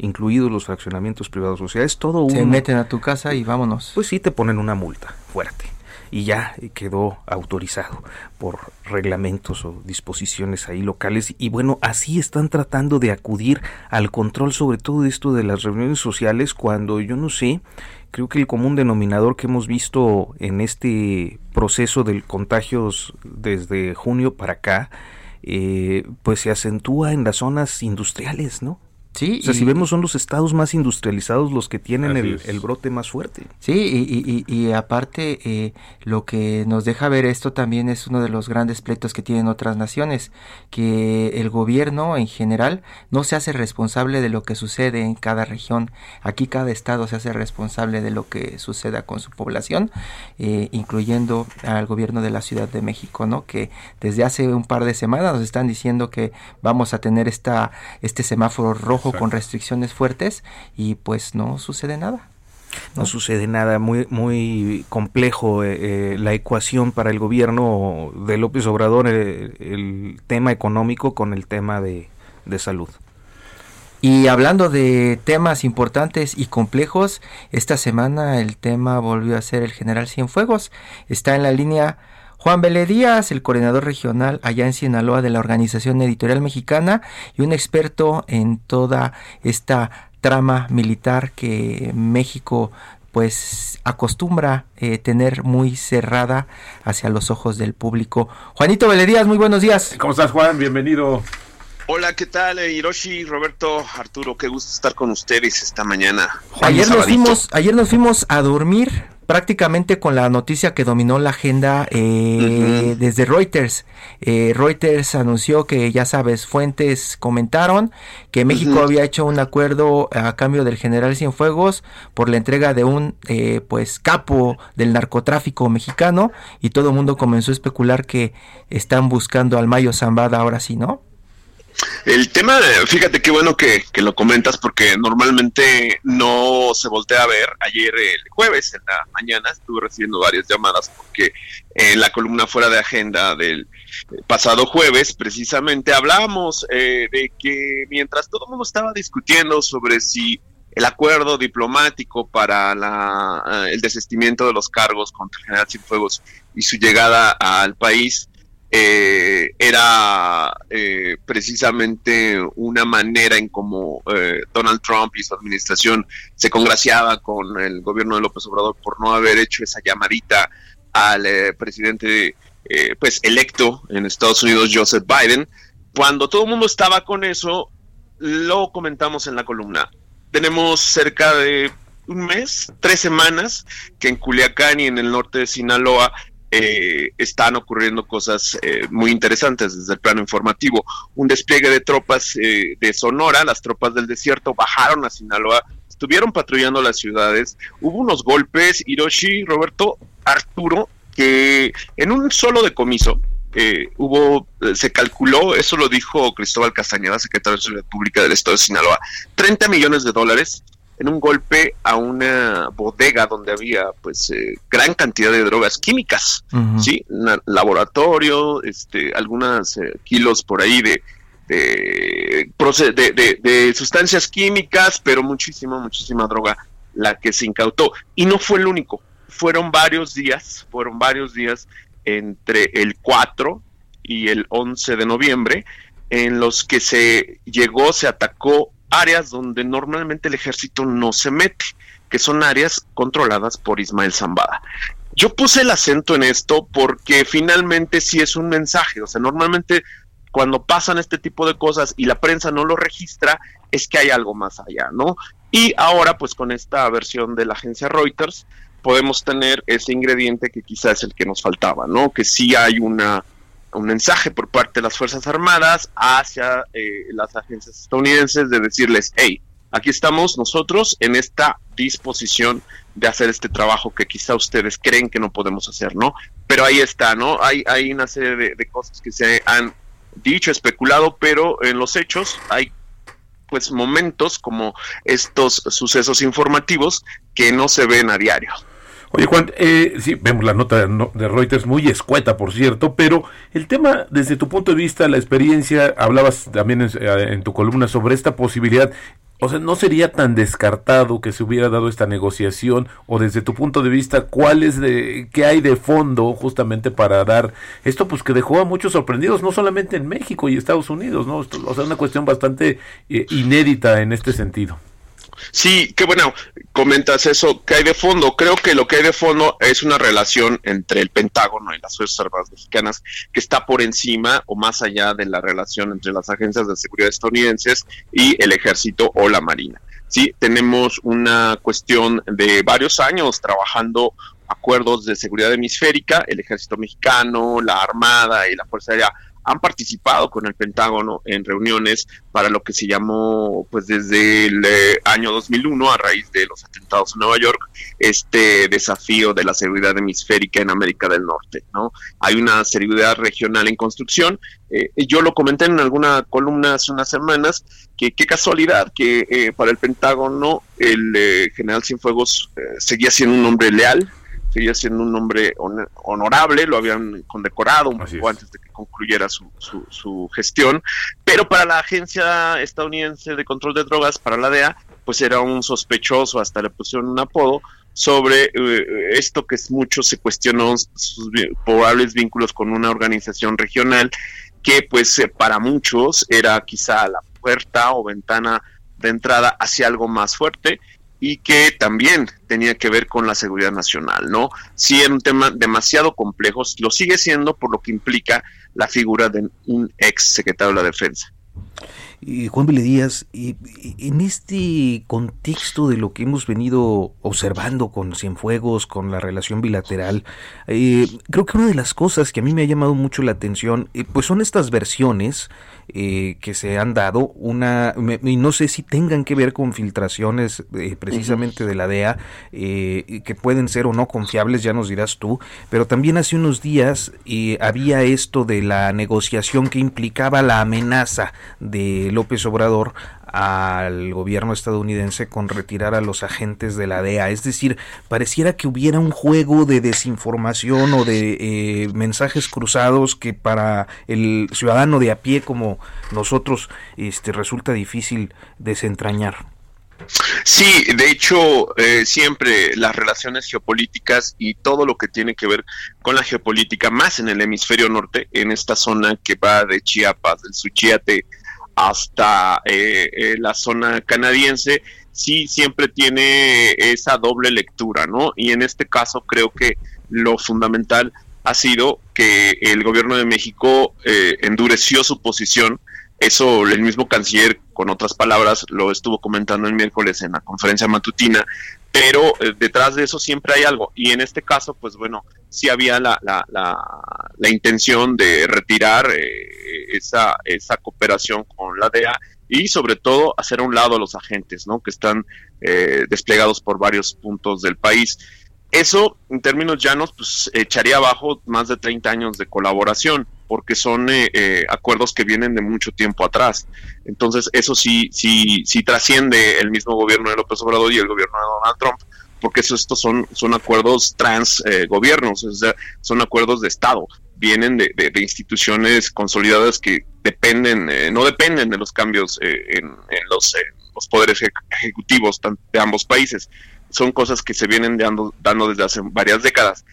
[0.02, 1.60] incluidos los fraccionamientos privados.
[1.60, 2.30] O sea, es todo un...
[2.30, 3.92] Se meten a tu casa y vámonos.
[3.94, 5.66] Pues sí, te ponen una multa fuerte
[6.10, 8.02] y ya quedó autorizado
[8.38, 14.52] por reglamentos o disposiciones ahí locales y bueno, así están tratando de acudir al control
[14.52, 17.60] sobre todo esto de las reuniones sociales cuando yo no sé,
[18.10, 24.34] creo que el común denominador que hemos visto en este proceso del contagios desde junio
[24.34, 24.90] para acá,
[25.42, 28.78] eh, pues se acentúa en las zonas industriales, ¿no?
[29.12, 32.90] Sí, o sea, si vemos son los estados más industrializados los que tienen el, brote
[32.90, 33.42] más fuerte.
[33.58, 38.28] Sí, y, y, aparte eh, lo que nos deja ver esto también es uno de
[38.28, 40.30] los grandes pleitos que tienen otras naciones,
[40.70, 45.44] que el gobierno en general no se hace responsable de lo que sucede en cada
[45.44, 45.90] región.
[46.22, 49.90] Aquí cada estado se hace responsable de lo que suceda con su población,
[50.38, 53.44] eh, incluyendo al gobierno de la Ciudad de México, ¿no?
[53.44, 53.70] Que
[54.00, 58.22] desde hace un par de semanas nos están diciendo que vamos a tener esta este
[58.22, 60.44] semáforo rojo con restricciones fuertes
[60.76, 62.28] y pues no sucede nada.
[62.94, 68.66] No, sucede nada, muy, muy complejo eh, eh, la ecuación para el gobierno de López
[68.66, 72.08] Obrador, eh, el tema económico con el tema de,
[72.44, 72.88] de salud.
[74.02, 77.20] Y hablando de temas importantes y complejos,
[77.52, 80.72] esta semana el tema volvió a ser el general Cienfuegos.
[81.08, 81.98] Está en la línea
[82.40, 87.02] Juan Belé Díaz, el coordinador regional allá en Sinaloa de la Organización Editorial Mexicana
[87.36, 89.12] y un experto en toda
[89.44, 92.72] esta trama militar que México
[93.12, 96.46] pues acostumbra eh, tener muy cerrada
[96.82, 98.30] hacia los ojos del público.
[98.54, 99.96] Juanito Veledías, muy buenos días.
[99.98, 100.58] ¿Cómo estás Juan?
[100.58, 101.22] Bienvenido.
[101.88, 102.58] Hola, ¿qué tal?
[102.58, 106.40] Eh, Hiroshi, Roberto, Arturo, qué gusto estar con ustedes esta mañana.
[106.62, 111.30] ayer nos fuimos, ayer nos fuimos a dormir prácticamente con la noticia que dominó la
[111.30, 113.86] agenda eh, desde Reuters.
[114.20, 117.92] Eh, Reuters anunció que, ya sabes, fuentes comentaron
[118.32, 122.82] que México había hecho un acuerdo a cambio del general Cienfuegos por la entrega de
[122.82, 128.32] un eh, pues capo del narcotráfico mexicano y todo el mundo comenzó a especular que
[128.68, 131.02] están buscando al Mayo Zambada ahora sí, ¿no?
[132.04, 137.48] El tema, fíjate qué bueno que, lo comentas porque normalmente no se voltea a ver.
[137.60, 141.32] Ayer, el jueves, en la mañana, estuve recibiendo varias llamadas porque
[141.74, 143.68] en la columna fuera de agenda del
[144.26, 150.40] pasado jueves, precisamente, hablábamos eh, de que mientras todo el mundo estaba discutiendo sobre si
[150.72, 156.22] el acuerdo diplomático para la, el desistimiento de los cargos contra el general Cienfuegos
[156.54, 158.29] y su llegada al país
[158.72, 166.06] eh, era eh, precisamente una manera en cómo eh, Donald Trump y su administración
[166.36, 170.48] se congraciaba con el gobierno de López Obrador por no haber hecho esa llamadita
[170.92, 171.26] al
[171.58, 172.36] presidente
[173.00, 175.48] pues electo en Estados Unidos Joseph Biden.
[175.96, 177.70] Cuando todo el mundo estaba con eso
[178.18, 179.90] lo comentamos en la columna.
[180.30, 181.72] Tenemos cerca de
[182.06, 183.66] un mes, tres semanas,
[183.98, 186.12] que en Culiacán y en el norte de Sinaloa
[186.52, 190.84] eh, están ocurriendo cosas eh, muy interesantes desde el plano informativo.
[191.14, 196.32] Un despliegue de tropas eh, de Sonora, las tropas del desierto bajaron a Sinaloa, estuvieron
[196.32, 203.20] patrullando las ciudades, hubo unos golpes, Hiroshi, Roberto, Arturo, que en un solo decomiso,
[203.96, 208.62] hubo, se calculó, eso lo dijo Cristóbal Castañeda, secretario de Seguridad Pública del Estado de
[208.62, 208.98] Sinaloa,
[209.34, 210.62] 30 millones de dólares
[211.00, 216.44] en un golpe a una bodega donde había pues eh, gran cantidad de drogas químicas,
[216.78, 217.04] sí,
[217.46, 221.02] laboratorio, este, algunos eh, kilos por ahí de
[221.48, 222.52] de,
[222.92, 226.56] de, de, sustancias químicas, pero muchísima, muchísima droga
[226.94, 227.92] la que se incautó.
[228.14, 231.66] Y no fue el único, fueron varios días, fueron varios días
[232.04, 233.60] entre el 4
[234.04, 235.64] y el 11 de noviembre
[236.10, 241.64] en los que se llegó, se atacó áreas donde normalmente el ejército no se mete,
[242.08, 244.62] que son áreas controladas por Ismael Zambada.
[245.14, 249.82] Yo puse el acento en esto porque finalmente sí es un mensaje, o sea, normalmente
[250.30, 254.10] cuando pasan este tipo de cosas y la prensa no lo registra, es que hay
[254.10, 255.16] algo más allá, ¿no?
[255.50, 258.46] Y ahora, pues con esta versión de la agencia Reuters,
[258.82, 262.10] podemos tener ese ingrediente que quizás es el que nos faltaba, ¿no?
[262.10, 263.24] Que sí hay una
[263.72, 269.12] un mensaje por parte de las Fuerzas Armadas hacia eh, las agencias estadounidenses de decirles,
[269.16, 272.62] hey, aquí estamos nosotros en esta disposición
[272.94, 276.14] de hacer este trabajo que quizá ustedes creen que no podemos hacer, ¿no?
[276.46, 277.42] Pero ahí está, ¿no?
[277.42, 279.72] Hay, hay una serie de, de cosas que se han
[280.16, 282.72] dicho, especulado, pero en los hechos hay
[283.48, 287.04] pues momentos como estos sucesos informativos
[287.34, 288.52] que no se ven a diario.
[289.12, 293.66] Oye Juan, eh, sí, vemos la nota de Reuters muy escueta, por cierto, pero el
[293.66, 298.14] tema, desde tu punto de vista, la experiencia, hablabas también en, eh, tu columna sobre
[298.14, 298.92] esta posibilidad,
[299.40, 302.88] o sea, ¿no sería tan descartado que se hubiera dado esta negociación?
[303.06, 307.24] O desde tu punto de vista, ¿cuál es de, qué hay de fondo justamente para
[307.24, 308.06] dar esto?
[308.06, 311.38] Pues que dejó a muchos sorprendidos, no solamente en México y Estados Unidos, ¿no?
[311.38, 314.78] O sea, una cuestión bastante eh, inédita en este sentido.
[315.50, 316.34] Sí, qué bueno,
[316.72, 318.36] comentas eso, ¿qué hay de fondo?
[318.36, 321.96] Creo que lo que hay de fondo es una relación entre el Pentágono y las
[321.96, 326.28] Fuerzas Armadas mexicanas que está por encima o más allá de la relación entre las
[326.30, 329.80] agencias de seguridad estadounidenses y el ejército o la marina.
[330.08, 334.14] Sí, tenemos una cuestión de varios años trabajando
[334.48, 339.12] acuerdos de seguridad hemisférica, el ejército mexicano, la armada y la Fuerza Aérea
[339.44, 344.62] han participado con el Pentágono en reuniones para lo que se llamó, pues desde el
[344.64, 347.58] eh, año 2001, a raíz de los atentados en Nueva York,
[347.98, 351.64] este desafío de la seguridad hemisférica en América del Norte.
[351.72, 351.92] ¿no?
[352.20, 354.38] Hay una seguridad regional en construcción.
[354.70, 357.64] Eh, yo lo comenté en alguna columna hace unas semanas,
[357.96, 363.70] que qué casualidad que eh, para el Pentágono el general Cienfuegos seguía siendo un hombre
[363.70, 364.10] leal,
[364.52, 369.50] seguía siendo un hombre honorable, lo habían condecorado un poco antes de que concluyera su,
[369.58, 370.82] su, gestión,
[371.24, 375.62] pero para la Agencia Estadounidense de Control de Drogas, para la DEA, pues era un
[375.62, 381.30] sospechoso, hasta le pusieron un apodo, sobre eh, esto que mucho se cuestionó sus
[381.64, 384.10] probables vínculos con una organización regional
[384.62, 388.62] que pues eh, para muchos era quizá la puerta o ventana
[388.98, 390.80] de entrada hacia algo más fuerte
[391.20, 394.48] y que también tenía que ver con la seguridad nacional, ¿no?
[394.74, 398.42] Sí era un tema demasiado complejo, lo sigue siendo por lo que implica
[398.74, 401.32] la figura de un ex secretario de la Defensa.
[402.22, 408.86] Y Juan Vile Díaz, en este contexto de lo que hemos venido observando con Cienfuegos,
[408.86, 410.24] con la relación bilateral,
[410.66, 413.32] eh, creo que una de las cosas que a mí me ha llamado mucho la
[413.32, 415.48] atención, eh, pues son estas versiones
[415.94, 420.64] eh, que se han dado, una, y no sé si tengan que ver con filtraciones
[420.74, 422.18] eh, precisamente de la DEA,
[422.52, 426.62] eh, que pueden ser o no confiables, ya nos dirás tú, pero también hace unos
[426.62, 427.12] días
[427.60, 432.94] había esto de la negociación que implicaba la amenaza de López Obrador
[433.32, 437.30] al gobierno estadounidense con retirar a los agentes de la DEA.
[437.30, 437.78] Es decir,
[438.08, 444.48] pareciera que hubiera un juego de desinformación o de eh, mensajes cruzados que para el
[444.52, 445.78] ciudadano de a pie como
[446.12, 449.46] nosotros este, resulta difícil desentrañar.
[450.44, 455.64] Sí, de hecho, eh, siempre las relaciones geopolíticas y todo lo que tiene que ver
[456.02, 460.42] con la geopolítica, más en el hemisferio norte, en esta zona que va de Chiapas,
[460.42, 461.26] del Suchiate,
[461.88, 468.32] hasta eh, eh, la zona canadiense, sí siempre tiene esa doble lectura, ¿no?
[468.36, 469.78] Y en este caso creo que
[470.10, 471.12] lo fundamental
[471.44, 475.80] ha sido que el gobierno de México eh, endureció su posición.
[476.18, 480.86] Eso el mismo canciller, con otras palabras, lo estuvo comentando el miércoles en la conferencia
[480.86, 481.46] matutina,
[481.90, 483.90] pero eh, detrás de eso siempre hay algo.
[483.94, 489.86] Y en este caso, pues bueno, sí había la, la, la, intención de retirar eh,
[489.92, 494.14] esa, esa cooperación con la DEA y sobre todo hacer a un lado a los
[494.14, 494.80] agentes, ¿no?
[494.80, 495.26] Que están
[495.60, 498.18] eh, desplegados por varios puntos del país.
[498.72, 504.08] Eso, en términos llanos, pues echaría abajo más de 30 años de colaboración, porque son
[504.10, 506.68] eh, eh, acuerdos que vienen de mucho tiempo atrás.
[507.04, 511.36] Entonces, eso sí, sí, sí trasciende el mismo gobierno de López Obrador y el gobierno
[511.36, 512.00] de Donald Trump,
[512.40, 515.46] porque estos son, son acuerdos trans eh, gobiernos,
[516.00, 521.92] son acuerdos de Estado, vienen de, de, instituciones consolidadas que dependen, no dependen de los
[521.92, 523.54] cambios en, en, los,
[523.94, 525.40] los poderes ejecutivos
[525.72, 526.48] de ambos países
[526.90, 529.84] son cosas que se vienen dando, dando desde hace varias décadas.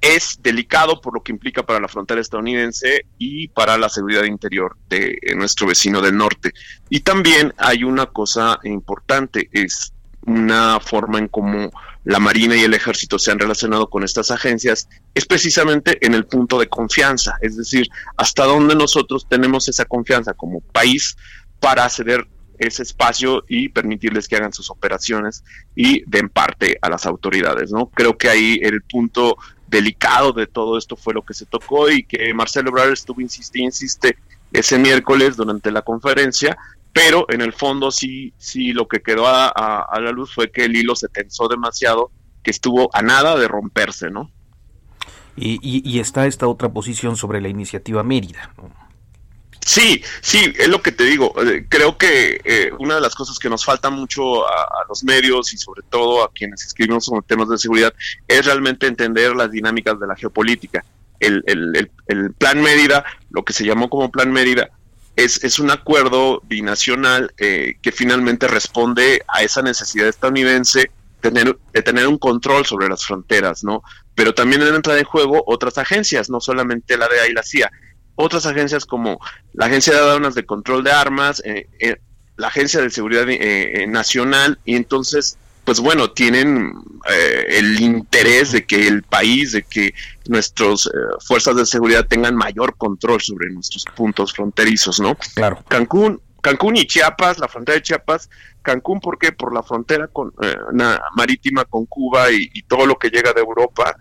[0.00, 4.76] Es delicado por lo que implica para la frontera estadounidense y para la seguridad interior
[4.88, 6.52] de nuestro vecino del norte.
[6.88, 9.92] Y también hay una cosa importante, es
[10.26, 11.70] una forma en cómo
[12.04, 16.26] la Marina y el Ejército se han relacionado con estas agencias, es precisamente en el
[16.26, 21.16] punto de confianza, es decir, hasta dónde nosotros tenemos esa confianza como país
[21.58, 22.26] para ceder
[22.58, 25.42] ese espacio y permitirles que hagan sus operaciones
[25.74, 27.86] y den parte a las autoridades, ¿no?
[27.86, 32.04] Creo que ahí el punto delicado de todo esto fue lo que se tocó y
[32.04, 34.16] que Marcelo Ebrard estuvo insiste insiste
[34.52, 36.58] ese miércoles durante la conferencia,
[36.92, 40.76] pero en el fondo sí, sí lo que quedó a, la luz fue que el
[40.76, 42.10] hilo se tensó demasiado,
[42.42, 44.30] que estuvo a nada de romperse, ¿no?
[45.36, 48.80] Y, y, y está esta otra posición sobre la iniciativa Mérida, ¿no?
[49.64, 51.32] Sí, sí, es lo que te digo.
[51.42, 55.52] Eh, creo que eh, una de las cosas que nos falta mucho a, los medios
[55.54, 57.94] y sobre todo a quienes escribimos sobre temas de seguridad
[58.26, 60.84] es realmente entender las dinámicas de la geopolítica.
[61.20, 64.70] El, el, el, plan Mérida, lo que se llamó como plan Mérida,
[65.24, 70.90] es, es un acuerdo binacional eh, que finalmente responde a esa necesidad estadounidense
[71.20, 73.82] tener, de tener un control sobre las fronteras, ¿no?
[74.14, 77.70] Pero también entran en juego otras agencias, no solamente la DEA y la CIA
[78.20, 79.18] otras agencias como
[79.52, 81.96] la Agencia de Aduanas de Control de Armas, eh, eh,
[82.36, 85.38] la Agencia de Seguridad eh, Nacional, y entonces,
[85.70, 86.74] pues bueno, tienen
[87.48, 89.94] el interés de que el país, de que
[90.26, 90.90] nuestras
[91.24, 95.16] fuerzas de seguridad tengan mayor control sobre nuestros puntos fronterizos, ¿no?
[95.36, 95.62] Claro.
[95.68, 98.28] Cancún, Cancún y Chiapas, la frontera de Chiapas,
[98.62, 99.30] Cancún, ¿por qué?
[99.30, 100.32] Por la frontera con,
[101.14, 103.94] marítima con Cuba y, y, todo lo que llega de Europa,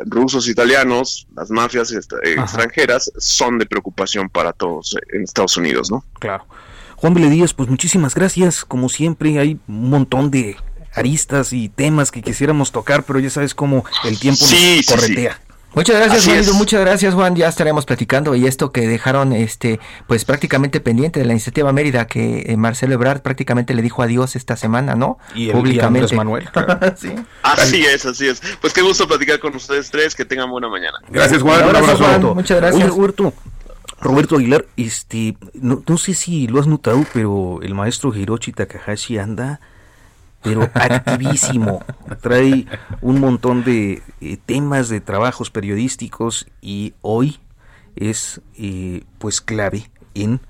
[0.00, 6.04] rusos, italianos, las mafias extranjeras son de preocupación para todos en Estados Unidos, ¿no?
[6.18, 6.44] Claro.
[6.96, 8.66] Juan Vile Díaz, pues muchísimas gracias.
[8.66, 10.56] Como siempre, hay un montón de
[10.94, 15.40] aristas y temas que quisiéramos tocar, pero ya sabes cómo el tiempo nos corretea.
[15.74, 16.56] Muchas gracias, Juan.
[16.56, 17.34] Muchas gracias, Juan.
[17.34, 18.34] Ya estaremos platicando.
[18.36, 22.94] Y esto que dejaron, este, pues prácticamente pendiente de la iniciativa Mérida, que eh, Marcelo
[22.94, 25.18] Ebrard prácticamente le dijo adiós esta semana, ¿no?
[25.34, 26.14] Y Públicamente.
[26.14, 26.48] Manuel.
[26.96, 27.12] sí.
[27.42, 28.40] Así es, así es.
[28.60, 30.14] Pues qué gusto platicar con ustedes tres.
[30.14, 30.98] Que tengan buena mañana.
[31.08, 31.68] Gracias, Juan.
[31.68, 32.04] Un abrazo.
[32.04, 32.22] Juan.
[32.34, 32.88] Muchas gracias.
[32.88, 33.34] Roberto.
[34.00, 39.16] Roberto Aguilar, este, no, no sé si lo has notado, pero el maestro Hiroshi Takahashi
[39.18, 39.60] anda
[40.44, 41.82] pero activísimo.
[42.20, 42.66] Trae
[43.00, 47.40] un montón de eh, temas de trabajos periodísticos y hoy
[47.96, 50.40] es eh, pues clave en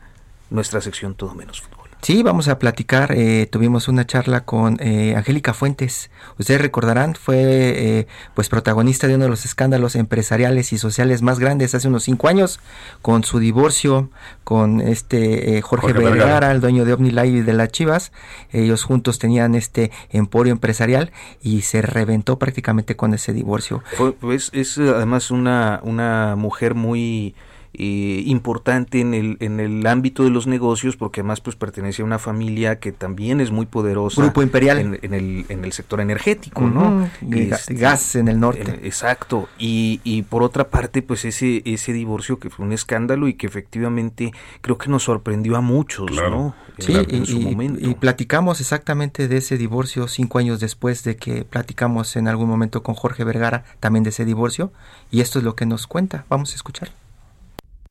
[0.51, 1.74] nuestra sección Todo Menos Fútbol.
[2.05, 3.13] Sí, vamos a platicar.
[3.17, 6.11] Eh, tuvimos una charla con eh, Angélica Fuentes.
[6.39, 11.39] Ustedes recordarán, fue eh, pues protagonista de uno de los escándalos empresariales y sociales más
[11.39, 12.61] grandes hace unos cinco años,
[13.01, 14.11] con su divorcio
[14.45, 18.13] con este Jorge, Vergara, el dueño de OmniLive y de las Chivas.
[18.53, 23.83] Ellos juntos tenían este emporio empresarial y se reventó prácticamente con ese divorcio.
[24.21, 27.35] pues es además una, una mujer muy
[27.77, 32.05] eh, importante en el, en el ámbito de los negocios porque además pues pertenece a
[32.05, 34.23] una familia que también es muy poderosa.
[34.23, 34.79] Grupo Imperial.
[34.79, 37.09] En, el, en el sector energético, ¿no?
[37.31, 38.81] Este, gas en el norte.
[38.85, 39.49] exacto.
[39.59, 43.47] Y, y por otra parte pues ese, ese divorcio que fue un escándalo y que
[43.47, 46.55] efectivamente creo que nos sorprendió a muchos, ¿no?
[46.79, 47.89] Sí, en, su momento.
[47.89, 52.83] y platicamos exactamente de ese divorcio cinco años después de que platicamos en algún momento
[52.83, 54.73] con Jorge Vergara también de ese divorcio
[55.11, 56.25] y esto es lo que nos cuenta.
[56.29, 56.91] Vamos a escuchar.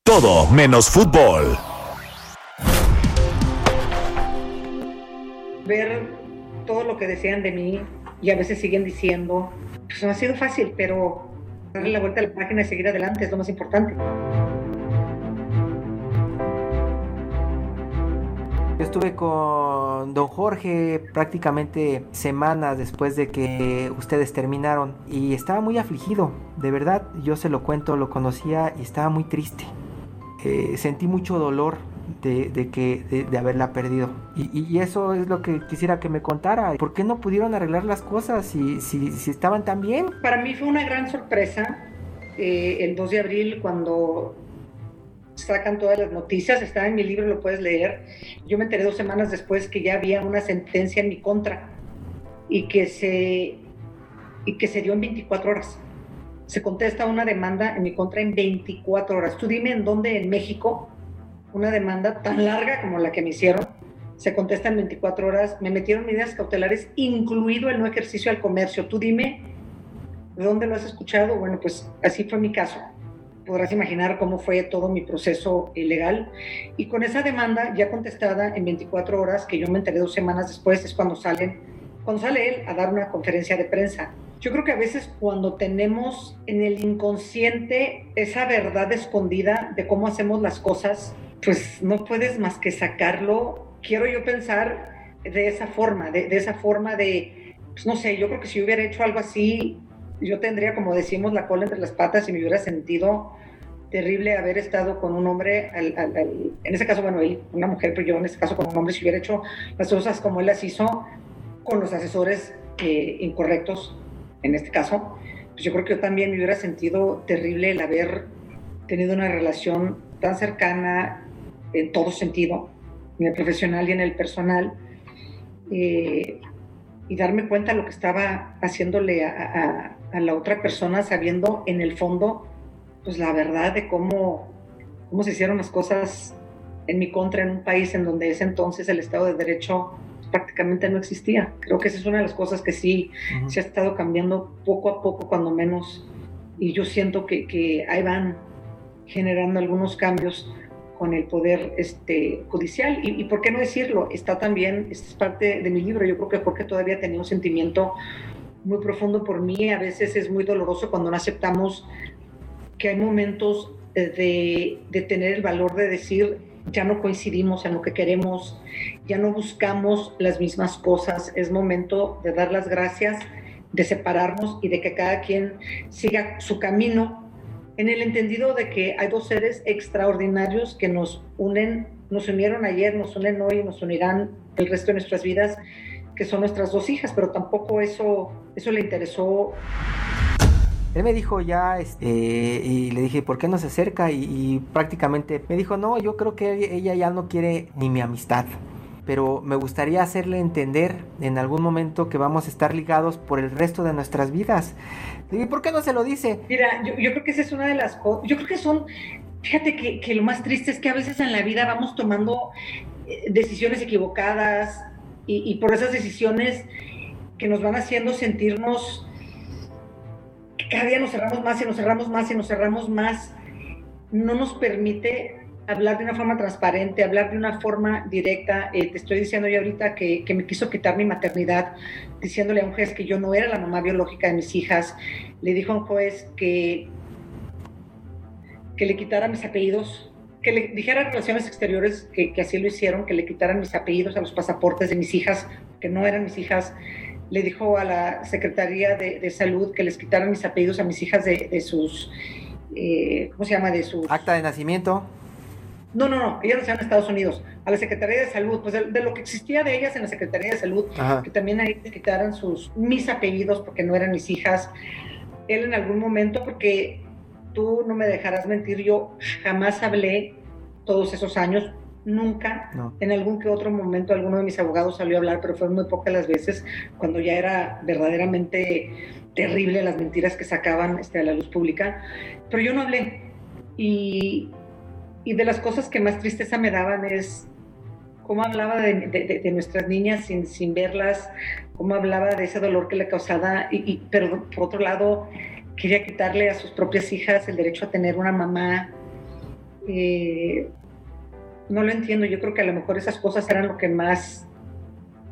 [0.06, 1.58] Todo menos fútbol.
[5.66, 6.08] Ver
[6.68, 7.82] todo lo que decían de mí
[8.22, 9.50] y a veces siguen diciendo,
[9.88, 11.30] pues no ha sido fácil, pero
[11.74, 13.96] darle la vuelta a la página y seguir adelante es lo más importante.
[18.78, 25.78] Yo estuve con don Jorge prácticamente semanas después de que ustedes terminaron y estaba muy
[25.78, 29.66] afligido, de verdad, yo se lo cuento, lo conocía y estaba muy triste.
[30.44, 31.78] Eh, sentí mucho dolor
[32.22, 34.10] de, que, de, haberla perdido.
[34.36, 36.74] Y, eso es lo que quisiera que me contara.
[36.74, 40.08] ¿Por qué no pudieron arreglar las cosas si, si, si estaban tan bien?
[40.22, 41.90] Para mí fue una gran sorpresa
[42.38, 44.36] eh, el 2 de abril cuando
[45.36, 48.06] sacan todas las noticias, está en mi libro, lo puedes leer.
[48.48, 51.70] Yo me enteré dos semanas después que ya había una sentencia en mi contra
[52.50, 53.56] y que se,
[54.46, 55.80] y que se dio en 24 horas
[56.54, 59.38] se contesta una demanda en mi contra en 24 horas.
[59.38, 60.88] Tú dime en dónde en México
[61.52, 63.66] una demanda tan larga como la que me hicieron
[64.18, 65.58] se contesta en 24 horas.
[65.62, 68.86] Me metieron medidas cautelares, incluido el no ejercicio al comercio.
[68.86, 69.42] Tú dime
[70.36, 71.38] de dónde lo has escuchado.
[71.38, 72.78] Bueno, pues así fue mi caso.
[73.48, 76.32] Podrás imaginar cómo fue todo mi proceso legal.
[76.78, 80.50] Y con esa demanda ya contestada en 24 horas, que yo me enteré dos semanas
[80.50, 81.62] después, es cuando salen,
[82.06, 84.12] cuando sale él a dar una conferencia de prensa
[84.44, 90.06] yo creo que a veces cuando tenemos en el inconsciente esa verdad escondida de cómo
[90.06, 93.78] hacemos las cosas, pues no puedes más que sacarlo.
[93.82, 98.42] Quiero yo pensar de esa forma, de, esa forma de, pues no sé, yo creo
[98.42, 99.80] que si hubiera hecho algo así,
[100.20, 103.32] yo tendría, como decimos, la cola entre las patas y me hubiera sentido
[103.92, 108.18] terrible haber estado con un hombre, en ese caso, bueno, él, una mujer, pero yo
[108.18, 109.42] en ese caso con un hombre, si hubiera hecho
[109.78, 111.06] las cosas como él las hizo,
[111.64, 113.96] con los asesores eh, incorrectos,
[114.44, 115.18] en este caso,
[115.54, 118.28] pues yo creo que yo también me hubiera sentido terrible el haber
[118.88, 121.26] tenido una relación tan cercana
[121.74, 122.70] en todo sentido,
[123.20, 124.74] en el profesional y en el personal,
[125.72, 126.40] eh,
[127.10, 131.98] y darme cuenta de lo que estaba haciéndole a, la otra persona, sabiendo en el
[131.98, 132.48] fondo,
[133.04, 134.48] pues la verdad de cómo,
[135.10, 136.36] cómo se hicieron las cosas
[136.86, 139.94] en mi contra en un país en donde ese entonces el Estado de Derecho
[140.34, 141.54] prácticamente no existía.
[141.60, 143.12] Creo que esa es una de las cosas que sí
[143.48, 146.10] se ha estado cambiando poco a poco, cuando menos,
[146.58, 148.36] y yo siento que, que ahí van
[149.06, 150.52] generando algunos cambios
[150.98, 153.00] con el poder este, judicial.
[153.04, 156.30] Y, por qué no decirlo, está también, esta es parte de mi libro, yo creo
[156.30, 157.94] que porque todavía tenía un sentimiento
[158.64, 161.88] muy profundo por mí, a veces es muy doloroso cuando no aceptamos
[162.80, 166.40] que hay momentos de, de tener el valor de decir,
[166.72, 168.60] ya no coincidimos en lo que queremos,
[169.08, 173.22] ya no buscamos las mismas cosas, es momento de dar las gracias,
[173.72, 175.54] de separarnos y de que cada quien
[175.90, 177.24] siga su camino
[177.78, 182.96] en el entendido de que hay dos seres extraordinarios que nos unen, nos unieron ayer,
[182.96, 185.58] nos unen hoy y nos unirán el resto de nuestras vidas,
[186.16, 189.54] que son nuestras dos hijas, pero tampoco eso, eso le interesó
[190.96, 194.12] él me dijo ya, este, y le dije, ¿por qué no se acerca?
[194.12, 198.46] Y, prácticamente me dijo, no, yo creo que ella ya no quiere ni mi amistad.
[199.06, 203.52] Pero me gustaría hacerle entender en algún momento que vamos a estar ligados por el
[203.52, 204.76] resto de nuestras vidas.
[205.32, 206.40] ¿Y por qué no se lo dice?
[206.48, 208.30] Mira, yo, creo que esa es una de las cosas.
[208.30, 208.86] Yo creo que son.
[209.42, 212.52] Fíjate que, que, lo más triste es que a veces en la vida vamos tomando
[213.08, 214.86] eh, decisiones equivocadas
[215.26, 216.66] y por esas decisiones
[217.38, 219.08] que nos van haciendo sentirnos
[220.70, 223.34] cada día nos cerramos más y nos cerramos más y nos cerramos más,
[224.12, 228.70] no nos permite hablar de una forma transparente, hablar de una forma directa.
[228.74, 231.76] Eh, te estoy diciendo yo ahorita que, me quiso quitar mi maternidad,
[232.22, 234.96] diciéndole a un juez que yo no era la mamá biológica de mis hijas.
[235.42, 236.88] Le dijo a un juez que,
[238.78, 240.12] que le quitara mis apellidos,
[240.42, 243.74] que le dijera a Relaciones Exteriores que, que, así lo hicieron, que le quitaran mis
[243.76, 245.48] apellidos a los pasaportes de mis hijas,
[245.80, 246.74] que no eran mis hijas.
[247.34, 251.02] Le dijo a la Secretaría de, de Salud que les quitaran mis apellidos a mis
[251.02, 252.12] hijas de, de sus,
[252.76, 253.72] eh, ¿cómo se llama?
[253.72, 254.06] De sus...
[254.08, 255.04] Acta de nacimiento.
[255.96, 258.84] No, no, no, ellas nacieron en Estados Unidos, a la Secretaría de Salud, pues de,
[258.92, 261.24] de, lo que existía de ellas en la Secretaría de Salud, Ajá.
[261.24, 264.70] que también ahí les quitaran sus, mis apellidos porque no eran mis hijas.
[265.48, 267.02] Él en algún momento, porque
[267.54, 270.36] tú no me dejarás mentir, yo jamás hablé
[270.86, 271.72] todos esos años,
[272.06, 272.72] nunca.
[272.76, 272.96] No.
[273.00, 275.86] En algún que otro momento alguno de mis abogados salió a hablar, pero fueron muy
[275.86, 276.66] pocas las veces
[276.98, 278.92] cuando ya era verdaderamente
[279.36, 282.02] terrible las mentiras que sacaban este, a la luz pública.
[282.50, 283.22] Pero yo no hablé.
[283.78, 284.50] Y,
[285.24, 287.48] y de las cosas que más tristeza me daban es
[288.24, 291.30] cómo hablaba de, de, de nuestras niñas sin, sin, verlas,
[291.76, 295.28] cómo hablaba de ese dolor que le causaba, y, y, pero por otro lado
[295.76, 298.92] quería quitarle a sus propias hijas el derecho a tener una mamá.
[299.88, 300.70] Eh,
[301.70, 304.48] no lo entiendo, yo creo que a lo mejor esas cosas eran lo que más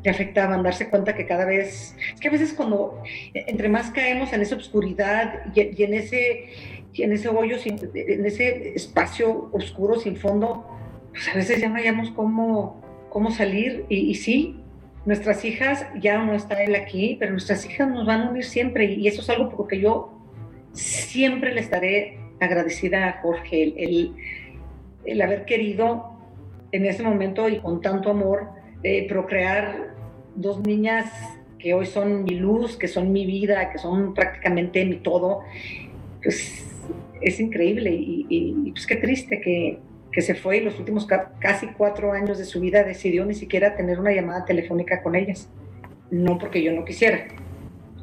[0.02, 3.02] te afectaban, darse cuenta que cada vez, es que a veces cuando,
[3.34, 6.48] entre más caemos en esa oscuridad y, en ese
[6.92, 10.66] y en ese hoyo, sin, en ese espacio oscuro sin fondo,
[11.10, 13.86] pues a veces ya no hallamos cómo, cómo salir.
[13.88, 14.60] Y, y, sí,
[15.06, 18.86] nuestras hijas, ya no está él aquí, pero nuestras hijas nos van a unir siempre.
[18.92, 20.12] Y eso es algo por lo que yo
[20.72, 24.16] siempre le estaré agradecida a Jorge, el, el,
[25.04, 26.11] el haber querido
[26.72, 28.48] en ese momento y con tanto amor
[28.82, 29.94] eh, procrear
[30.34, 31.12] dos niñas
[31.58, 35.40] que hoy son mi luz, que son mi vida, que son prácticamente mi todo.
[36.22, 36.66] Pues
[37.20, 39.78] es increíble y, y, y, pues qué triste que,
[40.10, 43.34] que se fue y los últimos ca casi cuatro años de su vida decidió ni
[43.34, 45.48] siquiera tener una llamada telefónica con ellas.
[46.10, 47.28] No porque yo no quisiera.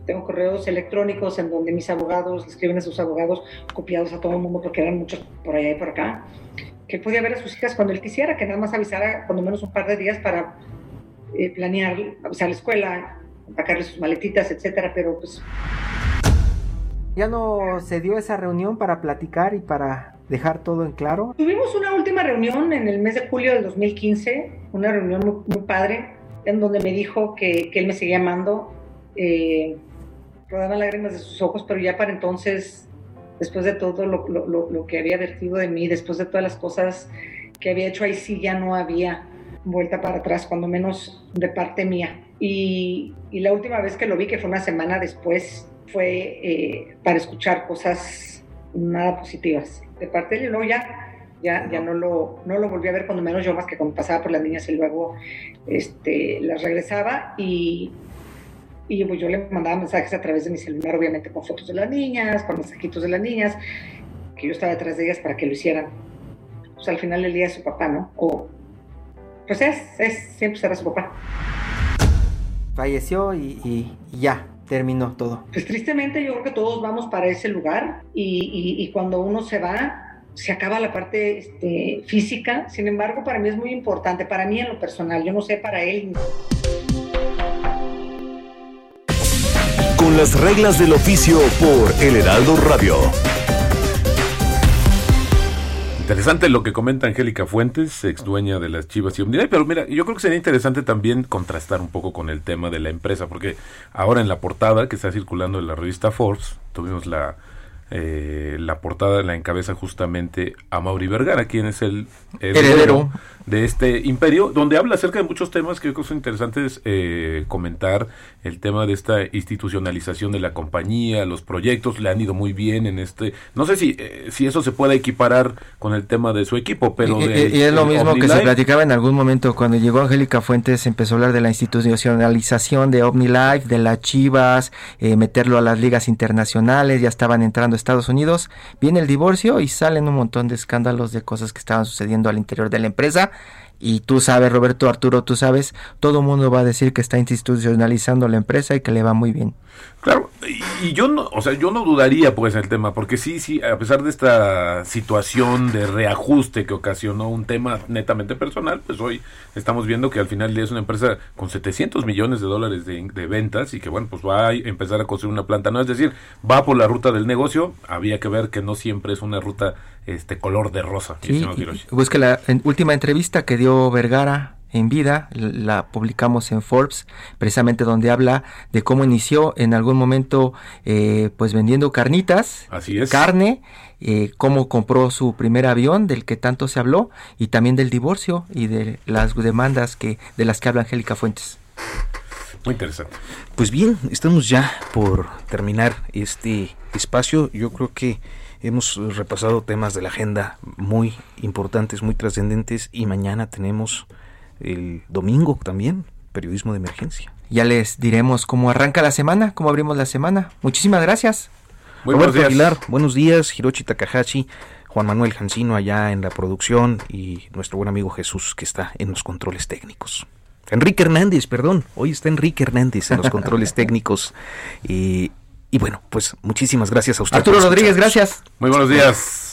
[0.05, 3.43] Tengo correos electrónicos en donde mis abogados escriben a sus abogados
[3.74, 6.26] copiados a todo el mundo porque eran muchos por allá y por acá.
[6.90, 9.42] Que él podía ver a sus hijas cuando él quisiera, que nada más avisara cuando
[9.42, 10.56] menos un par de días para
[11.34, 15.42] eh, planear, avisar a la escuela, empacarle sus maletitas, etcétera, pero pues
[17.16, 21.34] ¿Ya no se dio esa reunión para platicar y para dejar todo en claro?
[21.38, 25.66] Tuvimos una última reunión en el mes de julio del 2015, una reunión muy, muy
[25.66, 26.16] padre,
[26.46, 28.74] en donde me dijo que, que él me seguía amando.
[29.16, 29.78] Eh,
[30.48, 32.89] rodaban lágrimas de sus ojos, pero ya para entonces,
[33.40, 36.56] después de todo lo, lo, lo, que había vertido de mí, después de todas las
[36.56, 37.10] cosas
[37.60, 39.28] que había hecho, ahí sí ya no había
[39.66, 42.22] vuelta para atrás, cuando menos de parte mía.
[42.40, 46.98] Y, y la última vez que lo vi, que fue una semana después, fue eh,
[47.04, 51.94] para escuchar cosas nada positivas de parte de él y luego ya, ya, ya no,
[51.94, 54.42] lo, no lo volví a ver cuando menos yo más que cuando pasaba por las
[54.42, 55.16] niñas y luego
[55.68, 57.92] este, las regresaba y,
[58.90, 61.76] y pues yo le mandaba mensajes a través de mi celular obviamente con fotos de
[61.76, 63.56] las niñas, con mensajitos de las niñas
[64.36, 65.88] que yo estaba detrás de ellas para que lo hicieran
[66.76, 68.12] pues al final del día es su papá, ¿no?
[68.16, 68.48] O
[69.48, 71.14] pues es, es siempre será su papá
[72.80, 75.44] falleció y, y, y ya, terminó todo?
[75.52, 79.42] Pues tristemente yo creo que todos vamos para ese lugar y, y, y cuando uno
[79.42, 82.70] se va, se acaba la parte este, física.
[82.70, 85.58] Sin embargo, para mí es muy importante, para mí en lo personal, yo no sé
[85.58, 86.14] para él.
[90.20, 92.97] Las reglas del oficio por El Heraldo Radio.
[96.01, 99.88] Interesante lo que comenta Angélica Fuentes, ex dueña de las Chivas y Omnilife, pero mira,
[99.88, 103.28] yo creo que sería interesante también contrastar un poco con el tema de la empresa,
[103.28, 103.55] porque
[103.93, 107.38] ahora en la portada que está circulando en la revista Forbes, tuvimos la,
[107.89, 112.07] eh, la portada la encabeza justamente a Mauri Vergara, quien es el
[112.41, 113.11] heredero, heredero,
[113.50, 117.45] de este imperio, donde habla acerca de muchos temas que creo que son interesantes eh,
[117.47, 118.08] comentar,
[118.43, 122.86] el tema de esta institucionalización de la compañía, los proyectos le han ido muy bien
[122.86, 126.45] en este, no sé si, eh, si eso se puede equiparar con el tema de
[126.45, 127.20] su equipo, pero...
[127.22, 130.41] Y, de, y es lo mismo que se platicaba en algún momento cuando llegó Angélica
[130.41, 135.62] Fuentes, empezó a hablar de la institucionalización de OmniLife, de las Chivas, eh, meterlo a
[135.62, 140.47] las ligas internacionales, ya estaban entrando Estados Unidos, viene el divorcio y salen un montón
[140.47, 143.32] de escándalos de cosas que estaban sucediendo al interior de la empresa
[143.80, 148.28] y tú sabes, Roberto Arturo, tú sabes, todo mundo va a decir que está institucionalizando
[148.28, 149.54] la empresa y que le va muy bien.
[150.02, 153.40] Claro, y, y, yo no, o sea, yo no dudaría pues el tema, porque sí,
[153.40, 159.00] sí, a pesar de esta situación de reajuste que ocasionó un tema netamente personal, pues
[159.00, 159.22] hoy
[159.56, 163.28] estamos viendo que al final es una empresa con 700 millones de dólares de, de
[163.28, 166.14] ventas y que bueno, pues va a empezar a construir una planta, no es decir,
[166.50, 169.76] va por la ruta del negocio, había que ver que no siempre es una ruta
[170.14, 171.18] este color de rosa.
[171.22, 171.45] Sí,
[171.91, 177.07] busque la en, última entrevista que dio Vergara en vida, la publicamos en Forbes,
[177.38, 180.53] precisamente donde habla de cómo inició en algún momento
[180.86, 183.10] eh, pues vendiendo carnitas, Así es.
[183.10, 183.62] carne,
[183.99, 188.45] eh, cómo compró su primer avión del que tanto se habló y también del divorcio
[188.53, 191.57] y de las demandas que de las que habla Angélica Fuentes.
[192.66, 193.14] Muy interesante.
[193.55, 197.49] Pues bien, estamos ya por terminar este espacio.
[197.53, 198.20] Yo creo que
[198.62, 204.07] hemos repasado temas de la agenda muy importantes, muy trascendentes y mañana tenemos
[204.60, 207.32] el domingo también, periodismo de emergencia.
[207.49, 210.51] Ya les diremos cómo arranca la semana, cómo abrimos la semana.
[210.62, 211.49] Muchísimas gracias.
[212.05, 212.47] buenos días.
[212.47, 213.57] Aguilar, buenos días.
[213.57, 214.47] Hiroshi Takahashi,
[214.88, 219.10] Juan Manuel Jancino allá en la producción y nuestro buen amigo Jesús que está en
[219.10, 220.28] los controles técnicos.
[220.72, 224.36] Enrique Hernández, perdón, hoy está Enrique Hernández en los controles técnicos.
[224.88, 225.32] Y,
[225.72, 227.38] y bueno, pues muchísimas gracias a usted.
[227.38, 228.43] Arturo Rodríguez, gracias.
[228.59, 229.49] Muy buenos días.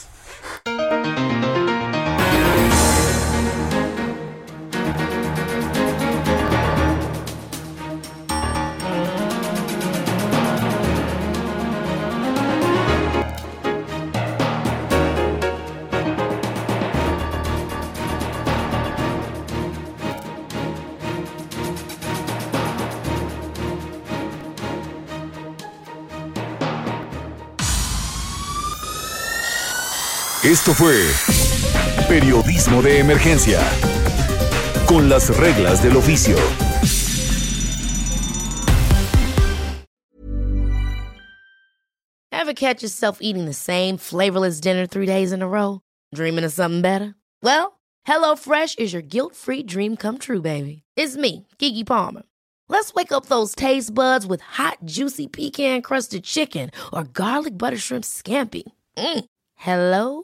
[30.47, 30.95] Esto fue
[32.07, 33.59] Periodismo de Emergencia,
[34.87, 36.37] con las reglas del oficio.
[42.31, 45.81] Ever catch yourself eating the same flavorless dinner three days in a row?
[46.15, 47.15] Dreaming of something better?
[47.43, 50.83] Well, HelloFresh is your guilt-free dream come true, baby.
[50.95, 52.23] It's me, Kiki Palmer.
[52.69, 58.05] Let's wake up those taste buds with hot, juicy pecan-crusted chicken or garlic butter shrimp
[58.05, 58.63] scampi.
[58.95, 59.25] Mm.
[59.55, 60.23] Hello